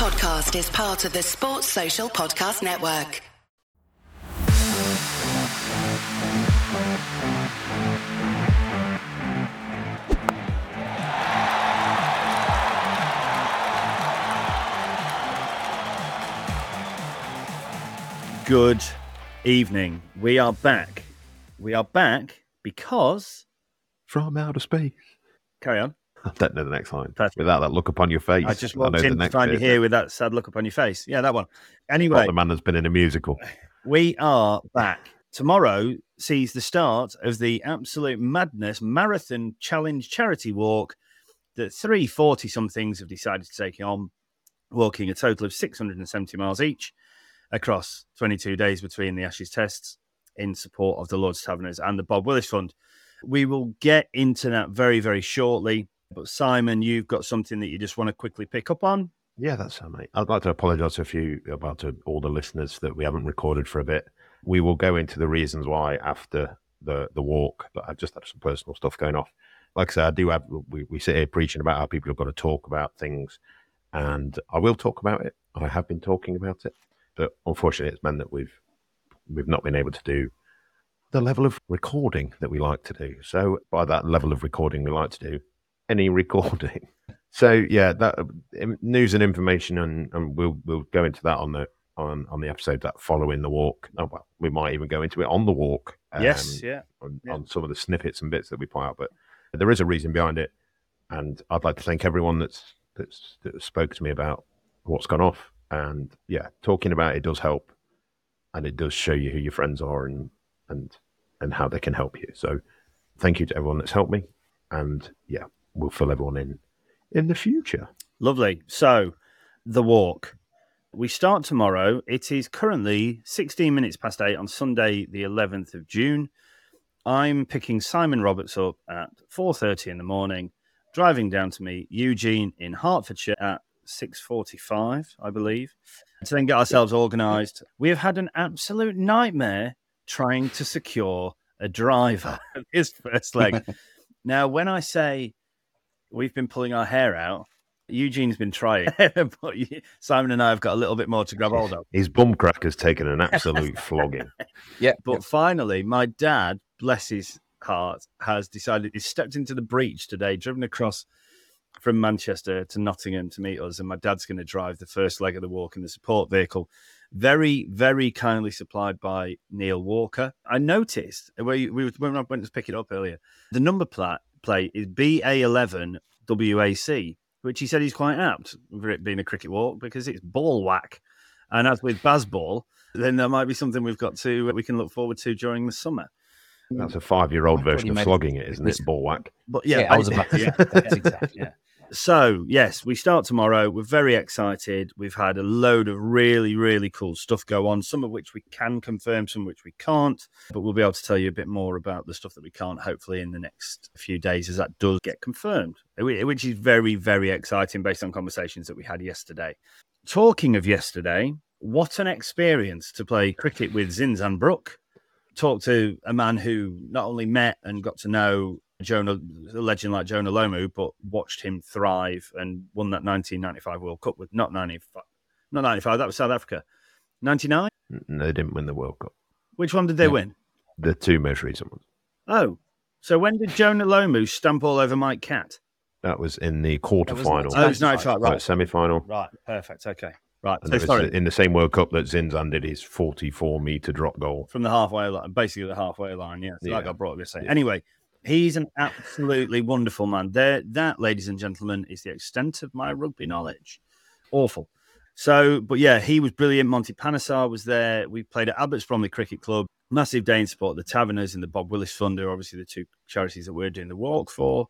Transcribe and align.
podcast 0.00 0.58
is 0.58 0.70
part 0.70 1.04
of 1.04 1.12
the 1.12 1.22
Sports 1.22 1.66
Social 1.66 2.08
Podcast 2.08 2.62
Network. 2.62 3.20
Good 18.46 18.82
evening. 19.44 20.00
We 20.18 20.38
are 20.38 20.54
back. 20.54 21.02
We 21.58 21.74
are 21.74 21.84
back 21.84 22.40
because. 22.62 23.44
From 24.06 24.38
outer 24.38 24.60
space. 24.60 24.92
Carry 25.60 25.78
on. 25.80 25.94
I 26.24 26.30
don't 26.34 26.54
know 26.54 26.64
the 26.64 26.70
next 26.70 26.92
line. 26.92 27.12
Perfect. 27.12 27.38
Without 27.38 27.60
that 27.60 27.72
look 27.72 27.88
upon 27.88 28.10
your 28.10 28.20
face. 28.20 28.44
I 28.46 28.54
just 28.54 28.76
walked 28.76 28.98
the 28.98 29.06
in 29.06 29.18
to 29.18 29.30
find 29.30 29.52
you 29.52 29.58
here 29.58 29.80
with 29.80 29.90
that 29.92 30.12
sad 30.12 30.34
look 30.34 30.46
upon 30.46 30.64
your 30.64 30.72
face. 30.72 31.06
Yeah, 31.06 31.20
that 31.20 31.34
one. 31.34 31.46
Anyway, 31.88 32.26
the 32.26 32.32
man 32.32 32.48
that's 32.48 32.60
been 32.60 32.76
in 32.76 32.86
a 32.86 32.90
musical. 32.90 33.38
we 33.84 34.16
are 34.16 34.62
back. 34.74 35.10
Tomorrow 35.32 35.94
sees 36.18 36.52
the 36.52 36.60
start 36.60 37.14
of 37.22 37.38
the 37.38 37.62
Absolute 37.64 38.18
Madness 38.18 38.82
Marathon 38.82 39.54
Challenge 39.60 40.08
charity 40.08 40.52
walk 40.52 40.96
that 41.56 41.72
three 41.72 42.06
40 42.06 42.48
somethings 42.48 42.98
have 42.98 43.08
decided 43.08 43.46
to 43.46 43.62
take 43.62 43.80
on, 43.80 44.10
walking 44.70 45.08
a 45.10 45.14
total 45.14 45.46
of 45.46 45.52
670 45.52 46.36
miles 46.36 46.60
each 46.60 46.92
across 47.52 48.04
22 48.18 48.56
days 48.56 48.80
between 48.80 49.14
the 49.14 49.24
Ashes 49.24 49.50
tests 49.50 49.98
in 50.36 50.54
support 50.54 50.98
of 50.98 51.08
the 51.08 51.18
Lord's 51.18 51.42
Taverners 51.42 51.78
and 51.78 51.98
the 51.98 52.02
Bob 52.02 52.26
Willis 52.26 52.46
Fund. 52.46 52.74
We 53.24 53.44
will 53.44 53.74
get 53.80 54.08
into 54.12 54.50
that 54.50 54.70
very, 54.70 55.00
very 55.00 55.20
shortly. 55.20 55.88
But 56.14 56.28
Simon, 56.28 56.82
you've 56.82 57.06
got 57.06 57.24
something 57.24 57.60
that 57.60 57.68
you 57.68 57.78
just 57.78 57.96
want 57.96 58.08
to 58.08 58.12
quickly 58.12 58.46
pick 58.46 58.70
up 58.70 58.82
on. 58.82 59.10
Yeah, 59.38 59.56
that's 59.56 59.80
mate. 59.82 60.10
I'd 60.12 60.28
like 60.28 60.42
to 60.42 60.50
apologise 60.50 60.94
to 60.94 61.02
a 61.02 61.04
few 61.06 61.40
about 61.50 61.78
to 61.78 61.96
all 62.04 62.20
the 62.20 62.28
listeners 62.28 62.78
that 62.80 62.94
we 62.94 63.04
haven't 63.04 63.24
recorded 63.24 63.66
for 63.66 63.80
a 63.80 63.84
bit. 63.84 64.06
We 64.44 64.60
will 64.60 64.74
go 64.74 64.96
into 64.96 65.18
the 65.18 65.28
reasons 65.28 65.66
why 65.66 65.96
after 65.96 66.58
the 66.82 67.08
the 67.14 67.22
walk, 67.22 67.70
but 67.72 67.84
I've 67.88 67.96
just 67.96 68.14
had 68.14 68.26
some 68.26 68.40
personal 68.40 68.74
stuff 68.74 68.98
going 68.98 69.14
off. 69.14 69.30
Like 69.76 69.92
I 69.92 69.94
said, 69.94 70.04
I 70.04 70.10
do 70.10 70.28
have 70.28 70.42
we, 70.68 70.84
we 70.90 70.98
sit 70.98 71.16
here 71.16 71.26
preaching 71.26 71.60
about 71.60 71.78
how 71.78 71.86
people 71.86 72.10
have 72.10 72.16
got 72.16 72.24
to 72.24 72.32
talk 72.32 72.66
about 72.66 72.96
things, 72.98 73.38
and 73.92 74.38
I 74.52 74.58
will 74.58 74.74
talk 74.74 75.00
about 75.00 75.24
it. 75.24 75.34
I 75.54 75.68
have 75.68 75.88
been 75.88 76.00
talking 76.00 76.36
about 76.36 76.64
it, 76.64 76.74
but 77.16 77.36
unfortunately, 77.46 77.94
it's 77.94 78.02
meant 78.02 78.18
that 78.18 78.32
we've 78.32 78.52
we've 79.32 79.48
not 79.48 79.62
been 79.62 79.76
able 79.76 79.92
to 79.92 80.02
do 80.04 80.30
the 81.12 81.20
level 81.20 81.46
of 81.46 81.60
recording 81.68 82.32
that 82.40 82.50
we 82.50 82.58
like 82.58 82.82
to 82.84 82.92
do. 82.92 83.16
So 83.22 83.58
by 83.70 83.84
that 83.84 84.06
level 84.06 84.32
of 84.32 84.42
recording 84.42 84.84
we 84.84 84.90
like 84.90 85.10
to 85.10 85.30
do, 85.30 85.40
any 85.90 86.08
recording. 86.08 86.88
So 87.32 87.52
yeah, 87.70 87.92
that 87.92 88.18
um, 88.18 88.76
news 88.82 89.14
and 89.14 89.22
information, 89.22 89.78
and, 89.78 90.12
and 90.12 90.34
we'll 90.34 90.58
we'll 90.64 90.82
go 90.92 91.04
into 91.04 91.22
that 91.22 91.38
on 91.38 91.52
the 91.52 91.68
on 91.96 92.26
on 92.28 92.40
the 92.40 92.48
episode 92.48 92.80
that 92.80 93.00
following 93.00 93.40
the 93.40 93.48
walk. 93.48 93.88
Oh 93.98 94.08
well, 94.10 94.26
we 94.40 94.50
might 94.50 94.74
even 94.74 94.88
go 94.88 95.02
into 95.02 95.22
it 95.22 95.26
on 95.26 95.46
the 95.46 95.52
walk. 95.52 95.96
um, 96.12 96.24
yes, 96.24 96.60
yeah. 96.60 96.80
on, 97.00 97.20
Yeah. 97.24 97.34
on 97.34 97.46
some 97.46 97.62
of 97.62 97.68
the 97.68 97.76
snippets 97.76 98.20
and 98.20 98.32
bits 98.32 98.48
that 98.48 98.58
we 98.58 98.66
put 98.66 98.80
out. 98.82 98.96
But 98.98 99.10
there 99.52 99.70
is 99.70 99.78
a 99.78 99.84
reason 99.84 100.10
behind 100.10 100.38
it, 100.38 100.50
and 101.08 101.40
I'd 101.50 101.62
like 101.62 101.76
to 101.76 101.84
thank 101.84 102.04
everyone 102.04 102.40
that's 102.40 102.74
that's 102.96 103.36
that 103.44 103.62
spoke 103.62 103.94
to 103.94 104.02
me 104.02 104.10
about 104.10 104.42
what's 104.82 105.06
gone 105.06 105.20
off. 105.20 105.52
And 105.70 106.10
yeah, 106.26 106.48
talking 106.62 106.90
about 106.90 107.14
it 107.14 107.22
does 107.22 107.38
help, 107.38 107.70
and 108.54 108.66
it 108.66 108.76
does 108.76 108.92
show 108.92 109.12
you 109.12 109.30
who 109.30 109.38
your 109.38 109.52
friends 109.52 109.80
are 109.80 110.04
and 110.04 110.30
and 110.68 110.96
and 111.40 111.54
how 111.54 111.68
they 111.68 111.78
can 111.78 111.92
help 111.94 112.18
you. 112.18 112.26
So 112.34 112.58
thank 113.20 113.38
you 113.38 113.46
to 113.46 113.56
everyone 113.56 113.78
that's 113.78 113.92
helped 113.92 114.10
me, 114.10 114.24
and 114.72 115.08
yeah, 115.28 115.44
we'll 115.74 115.90
fill 115.90 116.10
everyone 116.10 116.36
in 116.36 116.58
in 117.12 117.26
the 117.26 117.34
future. 117.34 117.88
Lovely. 118.20 118.62
So, 118.66 119.14
the 119.66 119.82
walk. 119.82 120.36
We 120.92 121.08
start 121.08 121.44
tomorrow. 121.44 122.02
It 122.06 122.32
is 122.32 122.48
currently 122.48 123.22
16 123.24 123.74
minutes 123.74 123.96
past 123.96 124.20
eight 124.20 124.36
on 124.36 124.48
Sunday, 124.48 125.06
the 125.06 125.22
11th 125.22 125.74
of 125.74 125.86
June. 125.86 126.28
I'm 127.06 127.46
picking 127.46 127.80
Simon 127.80 128.22
Roberts 128.22 128.56
up 128.58 128.76
at 128.88 129.10
4:30 129.28 129.90
in 129.90 129.98
the 129.98 130.04
morning, 130.04 130.50
driving 130.92 131.30
down 131.30 131.50
to 131.52 131.62
meet 131.62 131.88
Eugene 131.90 132.52
in 132.58 132.74
Hertfordshire 132.74 133.36
at 133.40 133.62
6:45, 133.86 135.16
I 135.22 135.30
believe, 135.30 135.74
to 136.24 136.34
then 136.34 136.46
get 136.46 136.58
ourselves 136.58 136.92
organised. 136.92 137.62
We 137.78 137.88
have 137.88 137.98
had 137.98 138.18
an 138.18 138.30
absolute 138.34 138.96
nightmare 138.96 139.76
trying 140.06 140.50
to 140.50 140.64
secure 140.64 141.34
a 141.58 141.68
driver 141.68 142.38
his 142.72 142.92
first 142.92 143.34
leg. 143.34 143.64
now, 144.24 144.48
when 144.48 144.68
I 144.68 144.80
say 144.80 145.34
we've 146.10 146.34
been 146.34 146.48
pulling 146.48 146.72
our 146.72 146.84
hair 146.84 147.16
out. 147.16 147.46
Eugene's 147.88 148.36
been 148.36 148.52
trying, 148.52 148.88
but 149.14 149.54
Simon 149.98 150.30
and 150.30 150.42
I 150.42 150.50
have 150.50 150.60
got 150.60 150.74
a 150.74 150.76
little 150.76 150.94
bit 150.94 151.08
more 151.08 151.24
to 151.24 151.34
grab 151.34 151.50
hold 151.50 151.72
of. 151.72 151.86
His 151.90 152.08
bum 152.08 152.36
crack 152.36 152.62
has 152.62 152.76
taken 152.76 153.08
an 153.08 153.20
absolute 153.20 153.78
flogging. 153.80 154.30
Yeah, 154.78 154.92
But 155.04 155.24
finally, 155.24 155.82
my 155.82 156.06
dad, 156.06 156.60
bless 156.78 157.08
his 157.08 157.40
heart, 157.62 158.06
has 158.20 158.48
decided 158.48 158.92
he 158.94 159.00
stepped 159.00 159.34
into 159.34 159.54
the 159.54 159.62
breach 159.62 160.06
today, 160.06 160.36
driven 160.36 160.62
across 160.62 161.04
from 161.80 162.00
Manchester 162.00 162.64
to 162.64 162.80
Nottingham 162.80 163.30
to 163.30 163.40
meet 163.40 163.60
us, 163.60 163.78
and 163.78 163.88
my 163.88 163.96
dad's 163.96 164.26
going 164.26 164.38
to 164.38 164.44
drive 164.44 164.78
the 164.78 164.86
first 164.86 165.20
leg 165.20 165.36
of 165.36 165.42
the 165.42 165.48
walk 165.48 165.76
in 165.76 165.82
the 165.82 165.88
support 165.88 166.30
vehicle. 166.30 166.68
Very, 167.12 167.66
very 167.70 168.10
kindly 168.10 168.50
supplied 168.50 169.00
by 169.00 169.36
Neil 169.50 169.82
Walker. 169.82 170.32
I 170.46 170.58
noticed 170.58 171.30
where 171.36 171.56
we, 171.72 171.90
when 171.98 172.16
I 172.16 172.24
went 172.28 172.44
to 172.44 172.50
pick 172.50 172.68
it 172.68 172.74
up 172.74 172.92
earlier, 172.92 173.18
the 173.50 173.60
number 173.60 173.84
plate 173.84 174.18
plate 174.42 174.72
is 174.74 174.86
BA11 174.86 175.96
WAC, 176.28 177.16
which 177.42 177.60
he 177.60 177.66
said 177.66 177.82
he's 177.82 177.92
quite 177.92 178.18
apt 178.18 178.56
for 178.80 178.90
it 178.90 179.04
being 179.04 179.18
a 179.18 179.24
cricket 179.24 179.50
walk 179.50 179.78
because 179.80 180.08
it's 180.08 180.20
ball 180.20 180.64
whack. 180.64 181.00
And 181.50 181.66
as 181.66 181.82
with 181.82 182.00
Bazball, 182.02 182.62
then 182.94 183.16
there 183.16 183.28
might 183.28 183.46
be 183.46 183.54
something 183.54 183.82
we've 183.82 183.98
got 183.98 184.16
to 184.18 184.50
uh, 184.50 184.52
we 184.52 184.62
can 184.62 184.78
look 184.78 184.92
forward 184.92 185.18
to 185.18 185.34
during 185.34 185.66
the 185.66 185.72
summer. 185.72 186.10
That's 186.70 186.94
a 186.94 187.00
five-year-old 187.00 187.60
I 187.60 187.64
version 187.64 187.88
of 187.90 187.96
meant- 187.96 188.04
flogging 188.04 188.36
it, 188.36 188.48
isn't 188.48 188.66
it? 188.68 188.78
Ball 188.84 189.02
whack. 189.02 189.32
But 189.48 189.66
yeah, 189.66 189.80
yeah, 189.80 189.92
I 189.92 189.98
was 189.98 190.08
about 190.08 190.30
to 190.30 190.38
yeah. 190.40 190.50
that's 190.56 190.94
exactly. 190.94 191.40
Yeah. 191.42 191.50
So, 191.92 192.44
yes, 192.46 192.84
we 192.84 192.94
start 192.94 193.24
tomorrow. 193.24 193.68
We're 193.68 193.82
very 193.82 194.14
excited. 194.14 194.92
We've 194.96 195.14
had 195.14 195.38
a 195.38 195.42
load 195.42 195.88
of 195.88 195.98
really, 195.98 196.54
really 196.54 196.88
cool 196.88 197.16
stuff 197.16 197.44
go 197.44 197.66
on, 197.66 197.82
some 197.82 198.04
of 198.04 198.12
which 198.12 198.32
we 198.32 198.42
can 198.52 198.80
confirm, 198.80 199.26
some 199.26 199.44
which 199.44 199.64
we 199.64 199.72
can't. 199.78 200.22
But 200.52 200.60
we'll 200.60 200.72
be 200.72 200.82
able 200.82 200.92
to 200.92 201.02
tell 201.02 201.18
you 201.18 201.28
a 201.28 201.32
bit 201.32 201.48
more 201.48 201.74
about 201.74 202.06
the 202.06 202.14
stuff 202.14 202.34
that 202.34 202.44
we 202.44 202.50
can't, 202.50 202.80
hopefully, 202.80 203.20
in 203.20 203.32
the 203.32 203.40
next 203.40 203.90
few 203.96 204.20
days 204.20 204.48
as 204.48 204.56
that 204.58 204.78
does 204.78 205.00
get 205.02 205.20
confirmed, 205.20 205.78
which 205.98 206.44
is 206.44 206.54
very, 206.54 206.94
very 206.94 207.30
exciting 207.30 207.82
based 207.82 208.04
on 208.04 208.12
conversations 208.12 208.68
that 208.68 208.76
we 208.76 208.84
had 208.84 209.02
yesterday. 209.02 209.56
Talking 210.06 210.54
of 210.54 210.68
yesterday, 210.68 211.34
what 211.58 211.98
an 211.98 212.06
experience 212.06 212.92
to 212.92 213.04
play 213.04 213.32
cricket 213.32 213.72
with 213.72 213.90
Zinzan 213.90 214.38
Brooke. 214.38 214.78
Talk 215.34 215.60
to 215.62 215.98
a 216.06 216.12
man 216.12 216.36
who 216.36 216.78
not 216.88 217.06
only 217.06 217.26
met 217.26 217.58
and 217.64 217.82
got 217.82 217.98
to 217.98 218.08
know 218.08 218.58
Jonah, 218.82 219.12
a 219.54 219.60
legend 219.60 219.92
like 219.92 220.06
Jonah 220.06 220.30
Lomu, 220.30 220.70
but 220.74 220.90
watched 221.08 221.42
him 221.42 221.60
thrive 221.60 222.30
and 222.34 222.64
won 222.74 222.90
that 222.90 223.04
1995 223.04 223.80
World 223.80 224.00
Cup 224.00 224.18
with 224.18 224.32
not 224.32 224.52
95, 224.52 225.02
not 225.52 225.62
95, 225.62 225.98
that 225.98 226.06
was 226.06 226.16
South 226.16 226.30
Africa. 226.30 226.64
99? 227.22 227.68
No, 228.08 228.26
they 228.26 228.32
didn't 228.32 228.54
win 228.54 228.66
the 228.66 228.74
World 228.74 228.98
Cup. 229.00 229.12
Which 229.56 229.74
one 229.74 229.86
did 229.86 229.96
they 229.96 230.04
Yeah. 230.04 230.10
win? 230.10 230.34
The 230.78 230.94
two 230.94 231.18
most 231.18 231.42
recent 231.42 231.70
ones. 231.72 231.84
Oh, 232.26 232.58
so 233.00 233.18
when 233.18 233.38
did 233.38 233.50
Jonah 233.50 233.84
Lomu 233.86 234.28
stamp 234.28 234.64
all 234.64 234.78
over 234.78 234.96
Mike 234.96 235.20
Catt? 235.20 235.58
That 236.02 236.18
was 236.18 236.38
in 236.38 236.62
the 236.62 236.78
quarter 236.78 237.14
was 237.14 237.24
final, 237.26 237.52
Oh, 237.54 237.64
it 237.64 237.68
was 237.68 237.80
95, 237.80 238.20
right. 238.22 238.30
right. 238.32 238.42
semi 238.42 238.64
final. 238.64 239.00
Right, 239.00 239.28
perfect. 239.46 239.86
Okay. 239.86 240.12
Right. 240.42 240.58
And 240.62 240.72
So 240.72 240.78
sorry. 240.86 241.12
in 241.12 241.24
the 241.24 241.30
same 241.30 241.52
World 241.52 241.72
Cup 241.72 241.90
that 241.90 242.06
Zinzan 242.06 242.50
did 242.50 242.64
his 242.64 242.80
44 242.82 243.60
metre 243.60 243.92
drop 243.92 244.18
goal. 244.18 244.46
from 244.50 244.62
the 244.62 244.70
halfway 244.70 245.08
line, 245.08 245.32
basically 245.32 245.68
the 245.68 245.74
halfway 245.74 246.14
line. 246.14 246.42
Yeah, 246.42 246.52
so 246.62 246.70
Yeah. 246.70 246.76
that 246.76 246.84
got 246.84 246.96
brought 246.96 247.12
up 247.12 247.18
yesterday. 247.18 247.44
Yeah. 247.44 247.50
Anyway, 247.50 247.82
he's 248.24 248.56
an 248.56 248.68
absolutely 248.76 249.60
wonderful 249.60 250.06
man. 250.06 250.32
There, 250.32 250.62
that, 250.72 251.00
ladies 251.00 251.28
and 251.28 251.38
gentlemen, 251.38 251.86
is 251.88 252.02
the 252.02 252.10
extent 252.10 252.62
of 252.62 252.74
my 252.74 252.92
rugby 252.92 253.26
knowledge. 253.26 253.80
Awful. 254.32 254.68
So, 255.14 255.60
but 255.60 255.78
yeah, 255.78 256.00
he 256.00 256.20
was 256.20 256.30
brilliant. 256.30 256.68
Monty 256.68 256.94
Panesar 256.94 257.50
was 257.50 257.64
there. 257.64 258.08
We 258.08 258.22
played 258.22 258.48
at 258.48 258.58
Abbots 258.58 258.86
Bromley 258.86 259.08
Cricket 259.08 259.40
Club. 259.40 259.66
Massive 259.90 260.24
day 260.24 260.40
in 260.40 260.46
support 260.46 260.78
of 260.78 260.84
the 260.84 260.90
Taverners 260.90 261.34
and 261.34 261.42
the 261.42 261.48
Bob 261.48 261.70
Willis 261.70 261.92
Fund 261.92 262.20
are 262.20 262.30
obviously 262.30 262.58
the 262.58 262.64
two 262.64 262.86
charities 263.06 263.46
that 263.46 263.52
we're 263.52 263.70
doing 263.70 263.88
the 263.88 263.96
walk 263.96 264.30
for. 264.30 264.68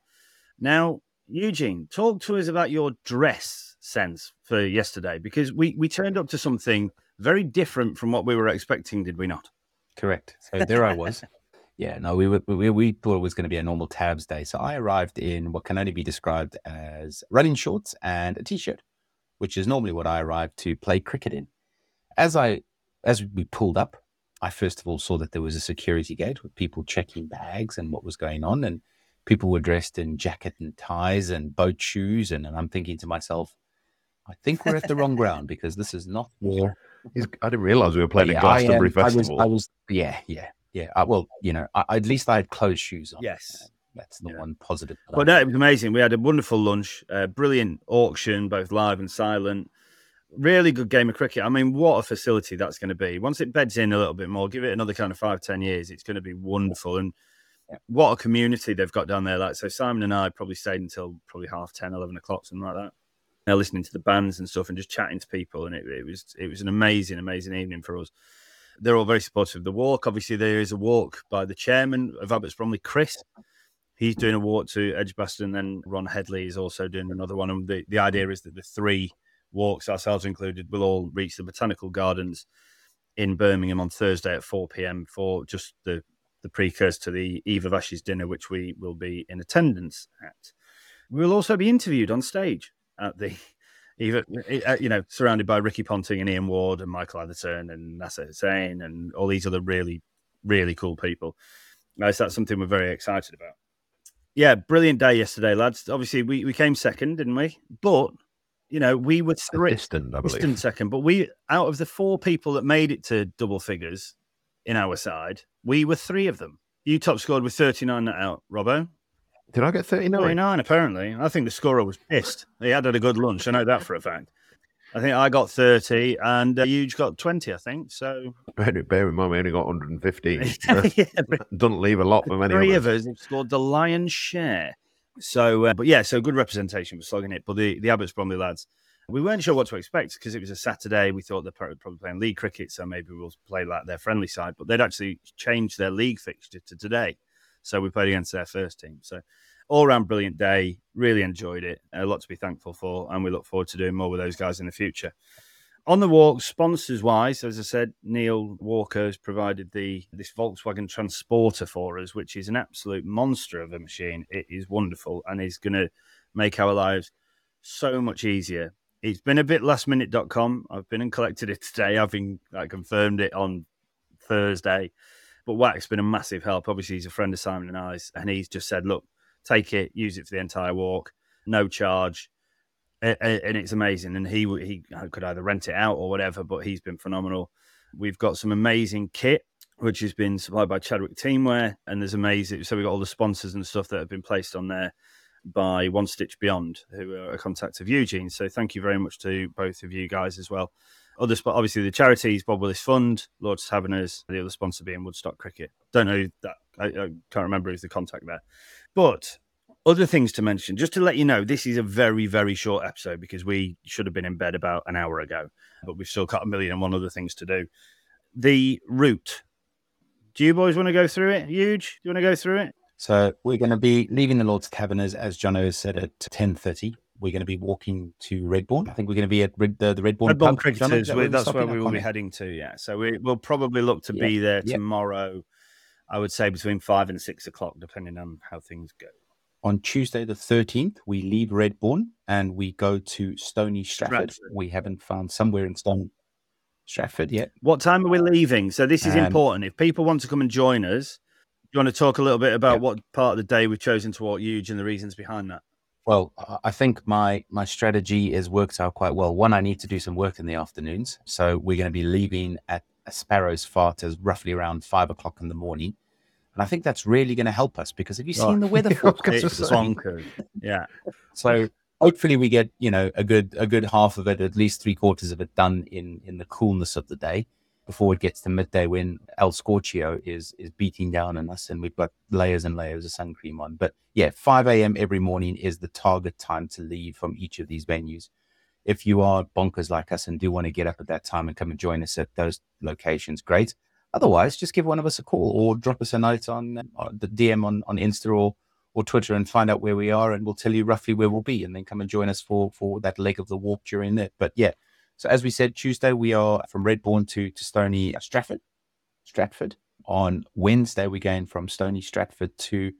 Now, 0.58 1.03
Eugene, 1.29 1.88
talk 1.91 2.20
to 2.23 2.37
us 2.37 2.49
about 2.49 2.70
your 2.70 2.93
dress 3.05 3.76
sense 3.81 4.32
for 4.43 4.64
yesterday 4.64 5.19
because 5.19 5.53
we, 5.53 5.75
we 5.79 5.88
turned 5.88 6.19
up 6.19 6.29
to 6.29 6.38
something 6.38 6.91
very 7.19 7.44
different 7.44 7.99
from 7.99 8.11
what 8.12 8.26
we 8.26 8.35
were 8.35 8.49
expecting, 8.49 9.05
did 9.05 9.19
we 9.19 9.26
not? 9.26 9.50
Correct. 9.96 10.37
So 10.41 10.64
there 10.64 10.85
I 10.85 10.94
was. 10.94 11.23
Yeah, 11.81 11.97
no, 11.99 12.15
we 12.15 12.29
were 12.29 12.43
we, 12.47 12.69
we 12.69 12.93
thought 12.93 13.17
it 13.17 13.21
was 13.21 13.32
going 13.32 13.44
to 13.44 13.49
be 13.49 13.56
a 13.56 13.62
normal 13.62 13.87
tabs 13.87 14.27
day. 14.27 14.44
So 14.44 14.59
I 14.59 14.75
arrived 14.75 15.19
in 15.19 15.50
what 15.50 15.65
can 15.65 15.79
only 15.79 15.93
be 15.93 16.03
described 16.03 16.59
as 16.67 17.25
running 17.31 17.55
shorts 17.55 17.94
and 18.03 18.37
a 18.37 18.43
t-shirt, 18.43 18.82
which 19.38 19.56
is 19.56 19.67
normally 19.67 19.93
what 19.93 20.06
I 20.06 20.21
arrived 20.21 20.59
to 20.59 20.77
play 20.77 21.00
cricket 21.00 21.32
in. 21.32 21.47
As 22.19 22.37
I 22.37 22.61
as 23.03 23.25
we 23.25 23.44
pulled 23.44 23.79
up, 23.79 23.97
I 24.43 24.50
first 24.50 24.79
of 24.81 24.87
all 24.87 24.99
saw 24.99 25.17
that 25.17 25.32
there 25.32 25.41
was 25.41 25.56
a 25.56 25.61
security 25.61 26.15
gate 26.15 26.43
with 26.43 26.55
people 26.55 26.85
checking 26.85 27.29
bags 27.29 27.79
and 27.79 27.91
what 27.91 28.05
was 28.05 28.19
going 28.19 28.44
on, 28.44 28.62
and 28.62 28.82
people 29.25 29.49
were 29.49 29.59
dressed 29.59 29.99
in 29.99 30.19
jacket 30.19 30.56
and 30.61 30.77
ties 30.77 31.31
and 31.31 31.56
boat 31.56 31.81
shoes, 31.81 32.31
and, 32.31 32.47
and 32.47 32.59
I'm 32.59 32.69
thinking 32.69 32.99
to 32.99 33.06
myself, 33.06 33.55
I 34.29 34.35
think 34.44 34.67
we're 34.67 34.77
at 34.77 34.87
the 34.87 34.97
wrong 34.97 35.17
ground 35.17 35.49
because 35.49 35.77
this 35.77 35.94
is 35.94 36.06
not 36.06 36.29
where. 36.41 36.77
I 37.41 37.49
didn't 37.49 37.62
realize 37.62 37.97
we 37.97 38.03
were 38.03 38.09
playing 38.09 38.32
Yeah, 38.32 38.41
at 38.41 38.44
I, 38.44 38.49
um, 38.49 38.82
Glastonbury 38.82 38.93
I 38.97 39.05
was, 39.05 39.15
Festival. 39.15 39.41
I 39.41 39.47
was, 39.47 39.71
yeah, 39.88 40.19
yeah, 40.27 40.49
yeah. 40.72 40.88
I, 40.96 41.05
well, 41.05 41.28
you 41.43 41.52
know, 41.52 41.67
I, 41.75 41.84
at 41.96 42.06
least 42.06 42.28
I 42.28 42.37
had 42.37 42.49
closed 42.50 42.81
shoes 42.81 43.12
on. 43.12 43.22
Yes. 43.22 43.69
That's 43.94 44.19
the 44.19 44.31
Yeah. 44.31 44.38
one 44.38 44.55
positive. 44.61 44.96
I- 45.12 45.25
no, 45.25 45.40
it 45.40 45.46
was 45.46 45.55
amazing. 45.55 45.93
We 45.93 46.00
had 46.00 46.12
a 46.12 46.19
wonderful 46.19 46.58
lunch, 46.58 47.02
uh, 47.11 47.26
brilliant 47.26 47.82
auction, 47.88 48.49
both 48.49 48.70
live 48.72 49.00
and 49.00 49.11
silent. 49.11 49.70
Really 50.37 50.70
good 50.70 50.88
game 50.88 51.08
of 51.08 51.17
cricket. 51.17 51.43
I 51.43 51.49
mean, 51.49 51.72
what 51.72 51.99
a 51.99 52.02
facility 52.05 52.55
that's 52.55 52.78
going 52.78 52.90
to 52.90 52.94
be. 52.94 53.19
Once 53.19 53.40
it 53.40 53.52
beds 53.52 53.76
in 53.76 53.93
a 53.93 53.99
little 53.99 54.14
bit 54.14 54.28
more, 54.28 54.49
give 54.49 54.62
it 54.62 54.72
another 54.72 54.94
kind 54.94 55.11
of 55.11 55.19
five, 55.19 55.40
ten 55.40 55.61
years, 55.61 55.90
it's 55.90 56.05
going 56.05 56.14
to 56.14 56.20
be 56.20 56.34
wonderful. 56.34 56.99
And 56.99 57.12
Yeah. 57.69 57.78
what 57.88 58.12
a 58.12 58.17
community 58.17 58.72
they've 58.75 58.93
got 58.93 59.08
down 59.08 59.25
there. 59.25 59.38
Like, 59.38 59.56
so 59.56 59.67
Simon 59.67 60.05
and 60.05 60.14
I 60.14 60.28
probably 60.28 60.55
stayed 60.55 60.81
until 60.81 61.17
probably 61.26 61.49
half 61.49 61.72
10, 61.72 61.94
11 61.94 62.17
o'clock, 62.17 62.46
something 62.46 62.64
like 62.64 62.76
that. 62.76 62.93
They're 63.44 63.56
listening 63.56 63.82
to 63.82 63.93
the 63.93 63.99
bands 63.99 64.38
and 64.38 64.49
stuff 64.49 64.69
and 64.69 64.78
just 64.78 64.90
chatting 64.90 65.19
to 65.19 65.26
people. 65.26 65.67
And 65.67 65.75
it, 65.75 65.84
it 65.88 66.05
was 66.06 66.25
it 66.38 66.46
was 66.46 66.61
an 66.61 66.69
amazing, 66.69 67.19
amazing 67.19 67.55
evening 67.55 67.82
for 67.82 67.96
us. 67.99 68.12
They're 68.81 68.97
all 68.97 69.05
very 69.05 69.21
supportive 69.21 69.61
of 69.61 69.65
the 69.65 69.73
walk. 69.73 70.06
Obviously, 70.06 70.37
there 70.37 70.61
is 70.61 70.73
a 70.73 70.77
walk 70.77 71.23
by 71.31 71.44
the 71.44 71.55
chairman 71.55 72.15
of 72.21 72.32
Abbots 72.32 72.55
Bromley, 72.55 72.79
Chris, 72.79 73.17
he's 74.00 74.17
doing 74.17 74.35
a 74.35 74.41
walk 74.41 74.67
to 74.69 74.94
Edgbaston, 74.97 75.47
and 75.47 75.55
then 75.55 75.82
Ron 75.85 76.06
Headley 76.06 76.47
is 76.47 76.56
also 76.56 76.88
doing 76.88 77.11
another 77.12 77.37
one. 77.37 77.50
And 77.50 77.69
the, 77.69 77.85
the 77.87 77.99
idea 77.99 78.29
is 78.31 78.41
that 78.41 78.55
the 78.55 78.62
three 78.62 79.12
walks, 79.53 79.88
ourselves 79.88 80.25
included, 80.25 80.73
will 80.73 80.82
all 80.82 81.11
reach 81.12 81.37
the 81.37 81.44
Botanical 81.44 81.91
Gardens 81.91 82.47
in 83.17 83.37
Birmingham 83.37 83.81
on 83.81 83.91
Thursday 83.91 84.35
at 84.35 84.43
4 84.43 84.69
p.m. 84.69 85.05
for 85.06 85.44
just 85.44 85.75
the, 85.85 86.03
the 86.43 86.49
precursor 86.49 87.00
to 87.03 87.11
the 87.11 87.43
Eve 87.44 87.67
of 87.67 87.75
Ashes 87.75 88.00
dinner, 88.00 88.27
which 88.27 88.49
we 88.49 88.75
will 88.81 88.94
be 88.94 89.27
in 89.29 89.38
attendance 89.38 90.09
at. 90.25 90.53
We 91.11 91.21
will 91.21 91.35
also 91.35 91.56
be 91.56 91.69
interviewed 91.69 92.11
on 92.11 92.23
stage 92.23 92.73
at 92.99 93.19
the 93.19 93.37
even 94.00 94.25
uh, 94.67 94.76
you 94.81 94.88
know 94.88 95.02
surrounded 95.08 95.47
by 95.47 95.58
Ricky 95.58 95.82
Ponting 95.85 96.20
and 96.20 96.29
Ian 96.29 96.49
Ward 96.49 96.81
and 96.81 96.91
Michael 96.91 97.20
Atherton 97.20 97.70
and 97.70 97.99
Nasser 97.99 98.26
Hussain 98.26 98.82
and 98.82 99.14
all 99.14 99.29
these 99.29 99.47
other 99.47 99.61
really 99.61 100.02
really 100.44 100.75
cool 100.75 100.97
people. 100.97 101.37
So 101.99 102.25
that's 102.25 102.35
something 102.35 102.58
we're 102.58 102.67
very 102.67 102.93
excited 102.93 103.35
about. 103.35 103.52
Yeah, 104.35 104.55
brilliant 104.55 105.00
day 105.00 105.14
yesterday, 105.14 105.55
lads. 105.55 105.88
Obviously, 105.88 106.23
we, 106.23 106.44
we 106.44 106.55
came 106.55 106.75
second, 106.75 107.17
didn't 107.17 107.35
we? 107.35 107.58
But 107.82 108.12
you 108.70 108.81
know, 108.81 108.97
we 108.97 109.20
were 109.20 109.35
three 109.35 109.73
distant, 109.73 110.14
I 110.14 110.20
believe. 110.20 110.37
distant 110.37 110.58
second. 110.58 110.88
But 110.88 111.00
we 111.00 111.29
out 111.50 111.69
of 111.69 111.76
the 111.79 111.87
four 111.87 112.19
people 112.19 112.55
that 112.55 112.64
made 112.64 112.91
it 112.91 113.05
to 113.05 113.26
double 113.26 113.61
figures 113.61 114.14
in 114.64 114.76
our 114.76 114.96
side, 114.96 115.43
we 115.64 115.85
were 115.85 115.96
three 115.96 116.26
of 116.26 116.38
them. 116.38 116.58
You 116.85 116.99
top 116.99 117.19
scored 117.19 117.43
with 117.43 117.53
39 117.53 118.05
not 118.05 118.17
out, 118.17 118.43
Robbo. 118.50 118.88
Did 119.52 119.64
I 119.64 119.70
get 119.70 119.87
39? 119.87 120.20
39, 120.20 120.61
apparently. 120.61 121.17
I 121.19 121.29
think 121.29 121.44
the 121.44 121.50
scorer 121.50 121.85
was 121.85 121.97
pissed. 121.97 122.47
He 122.61 122.70
had 122.70 122.85
had 122.85 122.94
a 122.94 123.00
good 123.00 123.17
lunch. 123.19 123.49
I 123.49 123.50
know 123.50 123.64
that 123.64 123.82
for 123.82 123.94
a 123.94 124.00
fact. 124.00 124.29
I 124.94 125.00
think 125.00 125.14
I 125.14 125.29
got 125.29 125.50
30 125.50 126.17
and 126.20 126.58
uh, 126.58 126.64
Huge 126.64 126.97
got 126.97 127.17
20, 127.17 127.55
I 127.55 127.56
think. 127.56 127.93
So, 127.93 128.35
Bear, 128.56 128.82
bear 128.82 129.08
in 129.08 129.14
mind, 129.14 129.31
we 129.31 129.38
only 129.38 129.52
got 129.52 129.67
115. 129.67 130.41
yeah, 130.97 131.05
Doesn't 131.56 131.81
leave 131.81 132.00
a 132.00 132.05
lot 132.05 132.26
for 132.26 132.37
many 132.37 132.55
three 132.55 132.75
of 132.75 132.87
us. 132.87 133.06
have 133.06 133.19
scored 133.19 133.50
the 133.50 133.58
lion's 133.58 134.12
share. 134.12 134.76
So, 135.20 135.67
uh, 135.67 135.75
but 135.75 135.87
yeah, 135.87 136.03
so 136.03 136.20
good 136.20 136.35
representation 136.35 136.99
for 136.99 137.05
slogging 137.05 137.32
it. 137.32 137.44
But 137.46 137.56
the, 137.56 137.79
the 137.79 137.91
Abbots 137.91 138.12
Bromley 138.12 138.37
lads, 138.37 138.67
we 139.08 139.20
weren't 139.20 139.43
sure 139.43 139.55
what 139.55 139.69
to 139.69 139.76
expect 139.76 140.14
because 140.14 140.35
it 140.35 140.41
was 140.41 140.50
a 140.50 140.56
Saturday. 140.56 141.11
We 141.12 141.23
thought 141.23 141.43
they're 141.43 141.53
probably 141.53 141.76
probably 141.76 141.99
playing 141.99 142.20
league 142.20 142.37
cricket, 142.37 142.73
so 142.73 142.87
maybe 142.87 143.08
we'll 143.11 143.32
play 143.46 143.64
like 143.64 143.87
their 143.87 143.99
friendly 143.99 144.29
side. 144.29 144.55
But 144.56 144.67
they'd 144.69 144.81
actually 144.81 145.19
changed 145.37 145.79
their 145.79 145.91
league 145.91 146.20
fixture 146.20 146.61
to 146.67 146.76
today. 146.76 147.17
So 147.62 147.80
we 147.80 147.90
played 147.90 148.08
against 148.08 148.32
their 148.32 148.46
first 148.46 148.80
team. 148.80 148.98
So 149.02 149.20
all 149.68 149.86
round 149.86 150.08
brilliant 150.08 150.36
day. 150.36 150.78
Really 150.94 151.22
enjoyed 151.22 151.64
it. 151.64 151.80
A 151.94 152.04
lot 152.04 152.20
to 152.20 152.28
be 152.28 152.36
thankful 152.36 152.72
for. 152.72 153.12
And 153.12 153.22
we 153.22 153.30
look 153.30 153.46
forward 153.46 153.68
to 153.68 153.78
doing 153.78 153.94
more 153.94 154.10
with 154.10 154.20
those 154.20 154.36
guys 154.36 154.60
in 154.60 154.66
the 154.66 154.72
future. 154.72 155.12
On 155.86 155.98
the 155.98 156.08
walk, 156.08 156.42
sponsors 156.42 157.02
wise, 157.02 157.42
as 157.42 157.58
I 157.58 157.62
said, 157.62 157.94
Neil 158.02 158.56
Walker 158.60 159.06
has 159.06 159.16
provided 159.16 159.72
the 159.72 160.04
this 160.12 160.32
Volkswagen 160.32 160.88
Transporter 160.88 161.66
for 161.66 161.98
us, 161.98 162.14
which 162.14 162.36
is 162.36 162.48
an 162.48 162.56
absolute 162.56 163.04
monster 163.04 163.62
of 163.62 163.72
a 163.72 163.78
machine. 163.78 164.26
It 164.28 164.46
is 164.50 164.68
wonderful 164.68 165.22
and 165.26 165.40
is 165.40 165.56
going 165.56 165.72
to 165.72 165.90
make 166.34 166.60
our 166.60 166.74
lives 166.74 167.12
so 167.62 168.00
much 168.02 168.24
easier. 168.24 168.74
It's 169.02 169.22
been 169.22 169.38
a 169.38 169.44
bit 169.44 169.62
lastminute.com. 169.62 170.66
I've 170.70 170.88
been 170.90 171.00
and 171.00 171.10
collected 171.10 171.48
it 171.48 171.62
today. 171.62 171.96
I've 171.96 172.10
been 172.10 172.40
I 172.54 172.66
confirmed 172.66 173.20
it 173.20 173.32
on 173.32 173.64
Thursday. 174.20 174.92
But 175.46 175.54
Wax's 175.54 175.88
been 175.88 175.98
a 175.98 176.04
massive 176.04 176.44
help. 176.44 176.69
Obviously, 176.69 176.96
he's 176.96 177.06
a 177.06 177.10
friend 177.10 177.32
of 177.32 177.40
Simon 177.40 177.69
and 177.69 177.78
I's, 177.78 178.12
and 178.14 178.28
he's 178.28 178.48
just 178.48 178.69
said, 178.69 178.87
look, 178.87 179.04
take 179.44 179.72
it, 179.72 179.92
use 179.94 180.19
it 180.19 180.26
for 180.26 180.34
the 180.34 180.40
entire 180.40 180.75
walk, 180.75 181.12
no 181.46 181.69
charge 181.69 182.31
and 183.02 183.56
it's 183.56 183.72
amazing. 183.72 184.16
And 184.16 184.28
he 184.28 184.44
he 184.64 184.82
could 185.10 185.25
either 185.25 185.42
rent 185.42 185.69
it 185.69 185.75
out 185.75 185.96
or 185.96 186.10
whatever, 186.10 186.44
but 186.44 186.58
he's 186.58 186.81
been 186.81 186.98
phenomenal. 186.98 187.50
We've 187.96 188.19
got 188.19 188.37
some 188.37 188.52
amazing 188.52 189.10
kit 189.12 189.42
which 189.78 190.00
has 190.00 190.12
been 190.12 190.38
supplied 190.38 190.69
by 190.69 190.78
Chadwick 190.78 191.14
Teamwear, 191.14 191.76
and 191.86 192.02
there's 192.02 192.12
amazing. 192.12 192.64
So 192.64 192.76
we've 192.76 192.84
got 192.84 192.93
all 192.93 192.98
the 192.98 193.06
sponsors 193.06 193.54
and 193.54 193.66
stuff 193.66 193.88
that 193.88 193.98
have 193.98 194.10
been 194.10 194.22
placed 194.22 194.54
on 194.54 194.69
there 194.69 194.93
by 195.43 195.88
One 195.88 196.06
Stitch 196.06 196.38
Beyond, 196.38 196.81
who 196.90 197.14
are 197.14 197.32
a 197.32 197.38
contact 197.38 197.81
of 197.81 197.88
Eugene. 197.88 198.28
So 198.28 198.46
thank 198.46 198.75
you 198.75 198.82
very 198.82 198.98
much 198.98 199.19
to 199.20 199.48
both 199.56 199.82
of 199.82 199.90
you 199.90 200.06
guys 200.06 200.38
as 200.38 200.50
well. 200.50 200.70
Other 201.18 201.36
spot, 201.36 201.56
obviously, 201.56 201.82
the 201.82 201.90
charities, 201.90 202.44
Bob 202.44 202.60
Willis 202.60 202.80
Fund, 202.80 203.26
Lord's 203.40 203.68
Taverners, 203.68 204.24
the 204.28 204.40
other 204.40 204.50
sponsor 204.50 204.84
being 204.84 205.04
Woodstock 205.04 205.36
Cricket. 205.36 205.70
Don't 205.92 206.06
know 206.06 206.28
that 206.42 206.54
I, 206.78 206.86
I 206.86 207.08
can't 207.30 207.44
remember 207.44 207.70
who's 207.70 207.82
the 207.82 207.88
contact 207.88 208.24
there, 208.26 208.42
but 208.94 209.38
other 209.86 210.06
things 210.06 210.32
to 210.32 210.42
mention, 210.42 210.76
just 210.76 210.92
to 210.94 211.00
let 211.00 211.16
you 211.16 211.24
know, 211.24 211.44
this 211.44 211.66
is 211.66 211.76
a 211.76 211.82
very, 211.82 212.26
very 212.26 212.54
short 212.54 212.84
episode 212.84 213.20
because 213.20 213.44
we 213.44 213.76
should 213.84 214.06
have 214.06 214.14
been 214.14 214.24
in 214.24 214.36
bed 214.36 214.54
about 214.54 214.82
an 214.86 214.96
hour 214.96 215.20
ago, 215.20 215.48
but 215.84 215.96
we've 215.96 216.08
still 216.08 216.26
got 216.26 216.42
a 216.42 216.46
million 216.46 216.72
and 216.72 216.80
one 216.80 216.94
other 216.94 217.10
things 217.10 217.34
to 217.34 217.46
do. 217.46 217.66
The 218.34 218.80
route. 218.88 219.42
Do 220.34 220.44
you 220.44 220.54
boys 220.54 220.76
want 220.76 220.86
to 220.86 220.92
go 220.92 221.08
through 221.08 221.32
it? 221.32 221.48
Huge. 221.48 221.98
Do 222.02 222.08
you 222.08 222.14
want 222.14 222.22
to 222.24 222.30
go 222.30 222.36
through 222.36 222.60
it? 222.60 222.74
So 222.96 223.32
we're 223.42 223.58
going 223.58 223.70
to 223.70 223.76
be 223.76 224.06
leaving 224.10 224.38
the 224.38 224.44
Lord's 224.44 224.68
Taverners, 224.68 225.14
as 225.14 225.36
John 225.36 225.54
has 225.54 225.76
said, 225.76 225.96
at 225.96 226.18
ten 226.20 226.54
thirty. 226.54 226.94
We're 227.20 227.32
going 227.32 227.40
to 227.40 227.46
be 227.46 227.58
walking 227.58 228.14
to 228.20 228.43
Redbourn. 228.43 228.88
I 228.88 228.93
think 228.94 229.08
we're 229.08 229.14
going 229.14 229.22
to 229.22 229.28
be 229.28 229.43
at 229.43 229.52
Red, 229.58 229.78
the, 229.78 229.93
the 229.94 230.02
Redbourn 230.02 230.31
Redbourn 230.32 230.38
pub. 230.38 230.58
Cricketers. 230.58 231.11
we- 231.11 231.14
we're 231.17 231.28
that's 231.28 231.52
where 231.52 231.67
we 231.67 231.78
will 231.78 231.90
be 231.90 232.00
heading 232.00 232.31
to. 232.32 232.46
Yeah. 232.46 232.76
So 232.76 232.96
we, 232.99 233.19
we'll 233.19 233.37
probably 233.37 233.82
look 233.82 234.02
to 234.05 234.14
Yeah, 234.14 234.26
be 234.26 234.38
there 234.38 234.62
yeah. 234.64 234.75
tomorrow. 234.75 235.43
I 236.08 236.19
would 236.19 236.32
say 236.32 236.49
between 236.49 236.81
five 236.81 237.08
and 237.11 237.20
six 237.20 237.46
o'clock, 237.46 237.75
depending 237.78 238.19
on 238.19 238.38
how 238.50 238.58
things 238.61 238.90
go. 239.00 239.06
On 239.62 239.78
Tuesday 239.81 240.25
the 240.25 240.34
thirteenth, 240.34 240.96
we 241.06 241.20
leave 241.22 241.50
Redbourn 241.50 242.05
and 242.26 242.55
we 242.56 242.72
go 242.72 242.99
to 242.99 243.37
Stony 243.37 243.84
Stratford. 243.84 244.32
Stratford. 244.32 244.52
We 244.56 244.70
haven't 244.70 245.02
found 245.02 245.31
somewhere 245.31 245.67
in 245.67 245.76
Stone 245.76 246.11
Stratford 246.86 247.31
yet. 247.31 247.50
What 247.60 247.81
time 247.81 248.05
are 248.05 248.08
we 248.08 248.19
leaving? 248.19 248.70
So 248.70 248.86
this 248.86 249.06
is 249.06 249.15
Um, 249.15 249.27
important. 249.27 249.65
If 249.65 249.77
people 249.77 250.05
want 250.05 250.22
to 250.22 250.29
come 250.29 250.41
and 250.41 250.50
join 250.50 250.84
us, 250.84 251.19
do 251.65 251.69
you 251.79 251.84
want 251.84 251.94
to 251.94 251.98
talk 251.98 252.19
a 252.19 252.22
little 252.22 252.39
bit 252.39 252.55
about 252.55 252.77
Yeah. 252.77 252.81
what 252.81 252.98
part 253.12 253.32
of 253.32 253.36
the 253.36 253.44
day 253.44 253.67
we've 253.67 253.79
chosen 253.79 254.10
to 254.12 254.22
walk 254.24 254.41
huge 254.41 254.70
and 254.70 254.81
the 254.81 254.84
reasons 254.84 255.15
behind 255.15 255.50
that? 255.50 255.60
Well, 256.10 256.32
I- 256.64 256.72
think 256.72 257.06
my 257.06 257.44
my 257.50 257.64
strategy 257.64 258.32
has 258.32 258.50
worked 258.50 258.81
out 258.81 258.94
quite 258.94 259.14
well. 259.14 259.32
One, 259.32 259.52
I 259.52 259.60
need 259.60 259.79
to 259.79 259.86
do 259.86 260.00
some 260.00 260.17
work 260.17 260.40
in 260.40 260.46
the 260.46 260.55
afternoons, 260.56 261.20
so 261.24 261.56
we're 261.56 261.76
going 261.76 261.86
to 261.86 261.93
be 261.93 262.02
leaving 262.02 262.58
at 262.69 262.82
a 263.06 263.12
Sparrow's 263.12 263.64
Fart 263.64 264.02
as 264.02 264.19
roughly 264.19 264.50
around 264.50 264.84
five 264.84 265.08
o'clock 265.10 265.38
in 265.40 265.46
the 265.46 265.55
morning, 265.55 265.94
and 266.55 266.62
I 266.64 266.67
think 266.67 266.82
that's 266.82 267.06
really 267.06 267.36
going 267.36 267.46
to 267.46 267.52
help 267.52 267.79
us 267.79 267.93
because 267.93 268.19
have 268.19 268.26
you 268.26 268.34
Oh, 268.40 268.50
seen 268.50 268.58
the 268.58 268.67
weather 268.67 268.93
forecast? 269.02 269.44
It's 269.44 269.44
Yeah. 270.60 270.86
So 271.34 271.69
hopefully 272.00 272.36
we 272.36 272.48
get 272.48 272.70
you 272.81 272.90
know 272.90 273.12
a 273.14 273.22
good 273.22 273.55
a 273.56 273.69
good 273.69 273.84
half 273.84 274.19
of 274.19 274.26
it, 274.26 274.40
at 274.40 274.56
least 274.56 274.82
three 274.82 274.96
quarters 274.96 275.31
of 275.31 275.40
it 275.40 275.55
done 275.55 275.86
in 275.93 276.22
in 276.24 276.38
the 276.38 276.44
coolness 276.44 276.96
of 276.96 277.06
the 277.06 277.14
day 277.14 277.46
before 277.87 278.15
it 278.15 278.20
gets 278.20 278.41
to 278.43 278.49
midday 278.49 278.87
when 278.87 279.19
El 279.39 279.53
Scorchio 279.53 280.20
is 280.25 280.55
is 280.58 280.70
beating 280.70 281.10
down 281.10 281.37
on 281.37 281.51
us 281.51 281.70
and 281.70 281.81
we've 281.81 281.96
got 281.96 282.13
layers 282.31 282.65
and 282.65 282.77
layers 282.77 283.05
of 283.05 283.10
sun 283.10 283.34
cream 283.34 283.60
on. 283.60 283.77
But 283.77 283.94
yeah, 284.15 284.31
5 284.34 284.67
a.m. 284.69 284.96
every 284.99 285.19
morning 285.19 285.56
is 285.56 285.79
the 285.79 285.89
target 285.89 286.39
time 286.39 286.69
to 286.69 286.82
leave 286.82 287.17
from 287.17 287.34
each 287.39 287.58
of 287.58 287.69
these 287.69 287.84
venues. 287.84 288.29
If 288.84 289.06
you 289.06 289.20
are 289.20 289.44
bonkers 289.56 289.91
like 289.91 290.13
us 290.13 290.27
and 290.27 290.39
do 290.41 290.51
want 290.51 290.67
to 290.67 290.70
get 290.70 290.87
up 290.87 290.96
at 291.01 291.06
that 291.08 291.25
time 291.25 291.49
and 291.49 291.56
come 291.56 291.70
and 291.70 291.79
join 291.79 292.03
us 292.03 292.17
at 292.17 292.34
those 292.34 292.60
locations, 292.81 293.43
great. 293.43 293.75
Otherwise, 294.13 294.56
just 294.56 294.72
give 294.72 294.87
one 294.87 294.99
of 294.99 295.06
us 295.06 295.19
a 295.19 295.22
call 295.22 295.53
or 295.55 295.77
drop 295.77 296.03
us 296.03 296.13
a 296.13 296.19
note 296.19 296.49
on 296.49 296.79
uh, 296.99 297.08
the 297.13 297.29
DM 297.29 297.65
on, 297.65 297.82
on 297.87 297.96
Insta 297.96 298.37
or 298.37 298.56
or 298.93 299.05
Twitter 299.05 299.34
and 299.34 299.49
find 299.49 299.70
out 299.70 299.81
where 299.81 299.94
we 299.94 300.10
are, 300.10 300.32
and 300.32 300.44
we'll 300.44 300.55
tell 300.55 300.75
you 300.75 300.84
roughly 300.84 301.15
where 301.15 301.31
we'll 301.31 301.43
be, 301.43 301.63
and 301.63 301.75
then 301.77 301.84
come 301.84 302.01
and 302.01 302.10
join 302.10 302.29
us 302.29 302.41
for 302.41 302.70
for 302.72 303.01
that 303.01 303.19
leg 303.19 303.39
of 303.39 303.49
the 303.49 303.56
walk 303.56 303.84
during 303.84 304.17
that. 304.17 304.32
But 304.39 304.53
yeah, 304.56 304.72
so 305.20 305.29
as 305.29 305.44
we 305.44 305.50
said, 305.50 305.77
Tuesday 305.77 306.15
we 306.15 306.32
are 306.32 306.65
from 306.70 306.82
Redbourn 306.82 307.29
to 307.29 307.50
to 307.50 307.62
Stony 307.65 308.15
Stratford, 308.20 308.60
Stratford. 309.24 309.77
On 310.06 310.44
Wednesday 310.55 311.06
we're 311.08 311.20
going 311.20 311.44
from 311.44 311.69
Stony 311.69 312.00
Stratford 312.00 312.56
to 312.56 312.91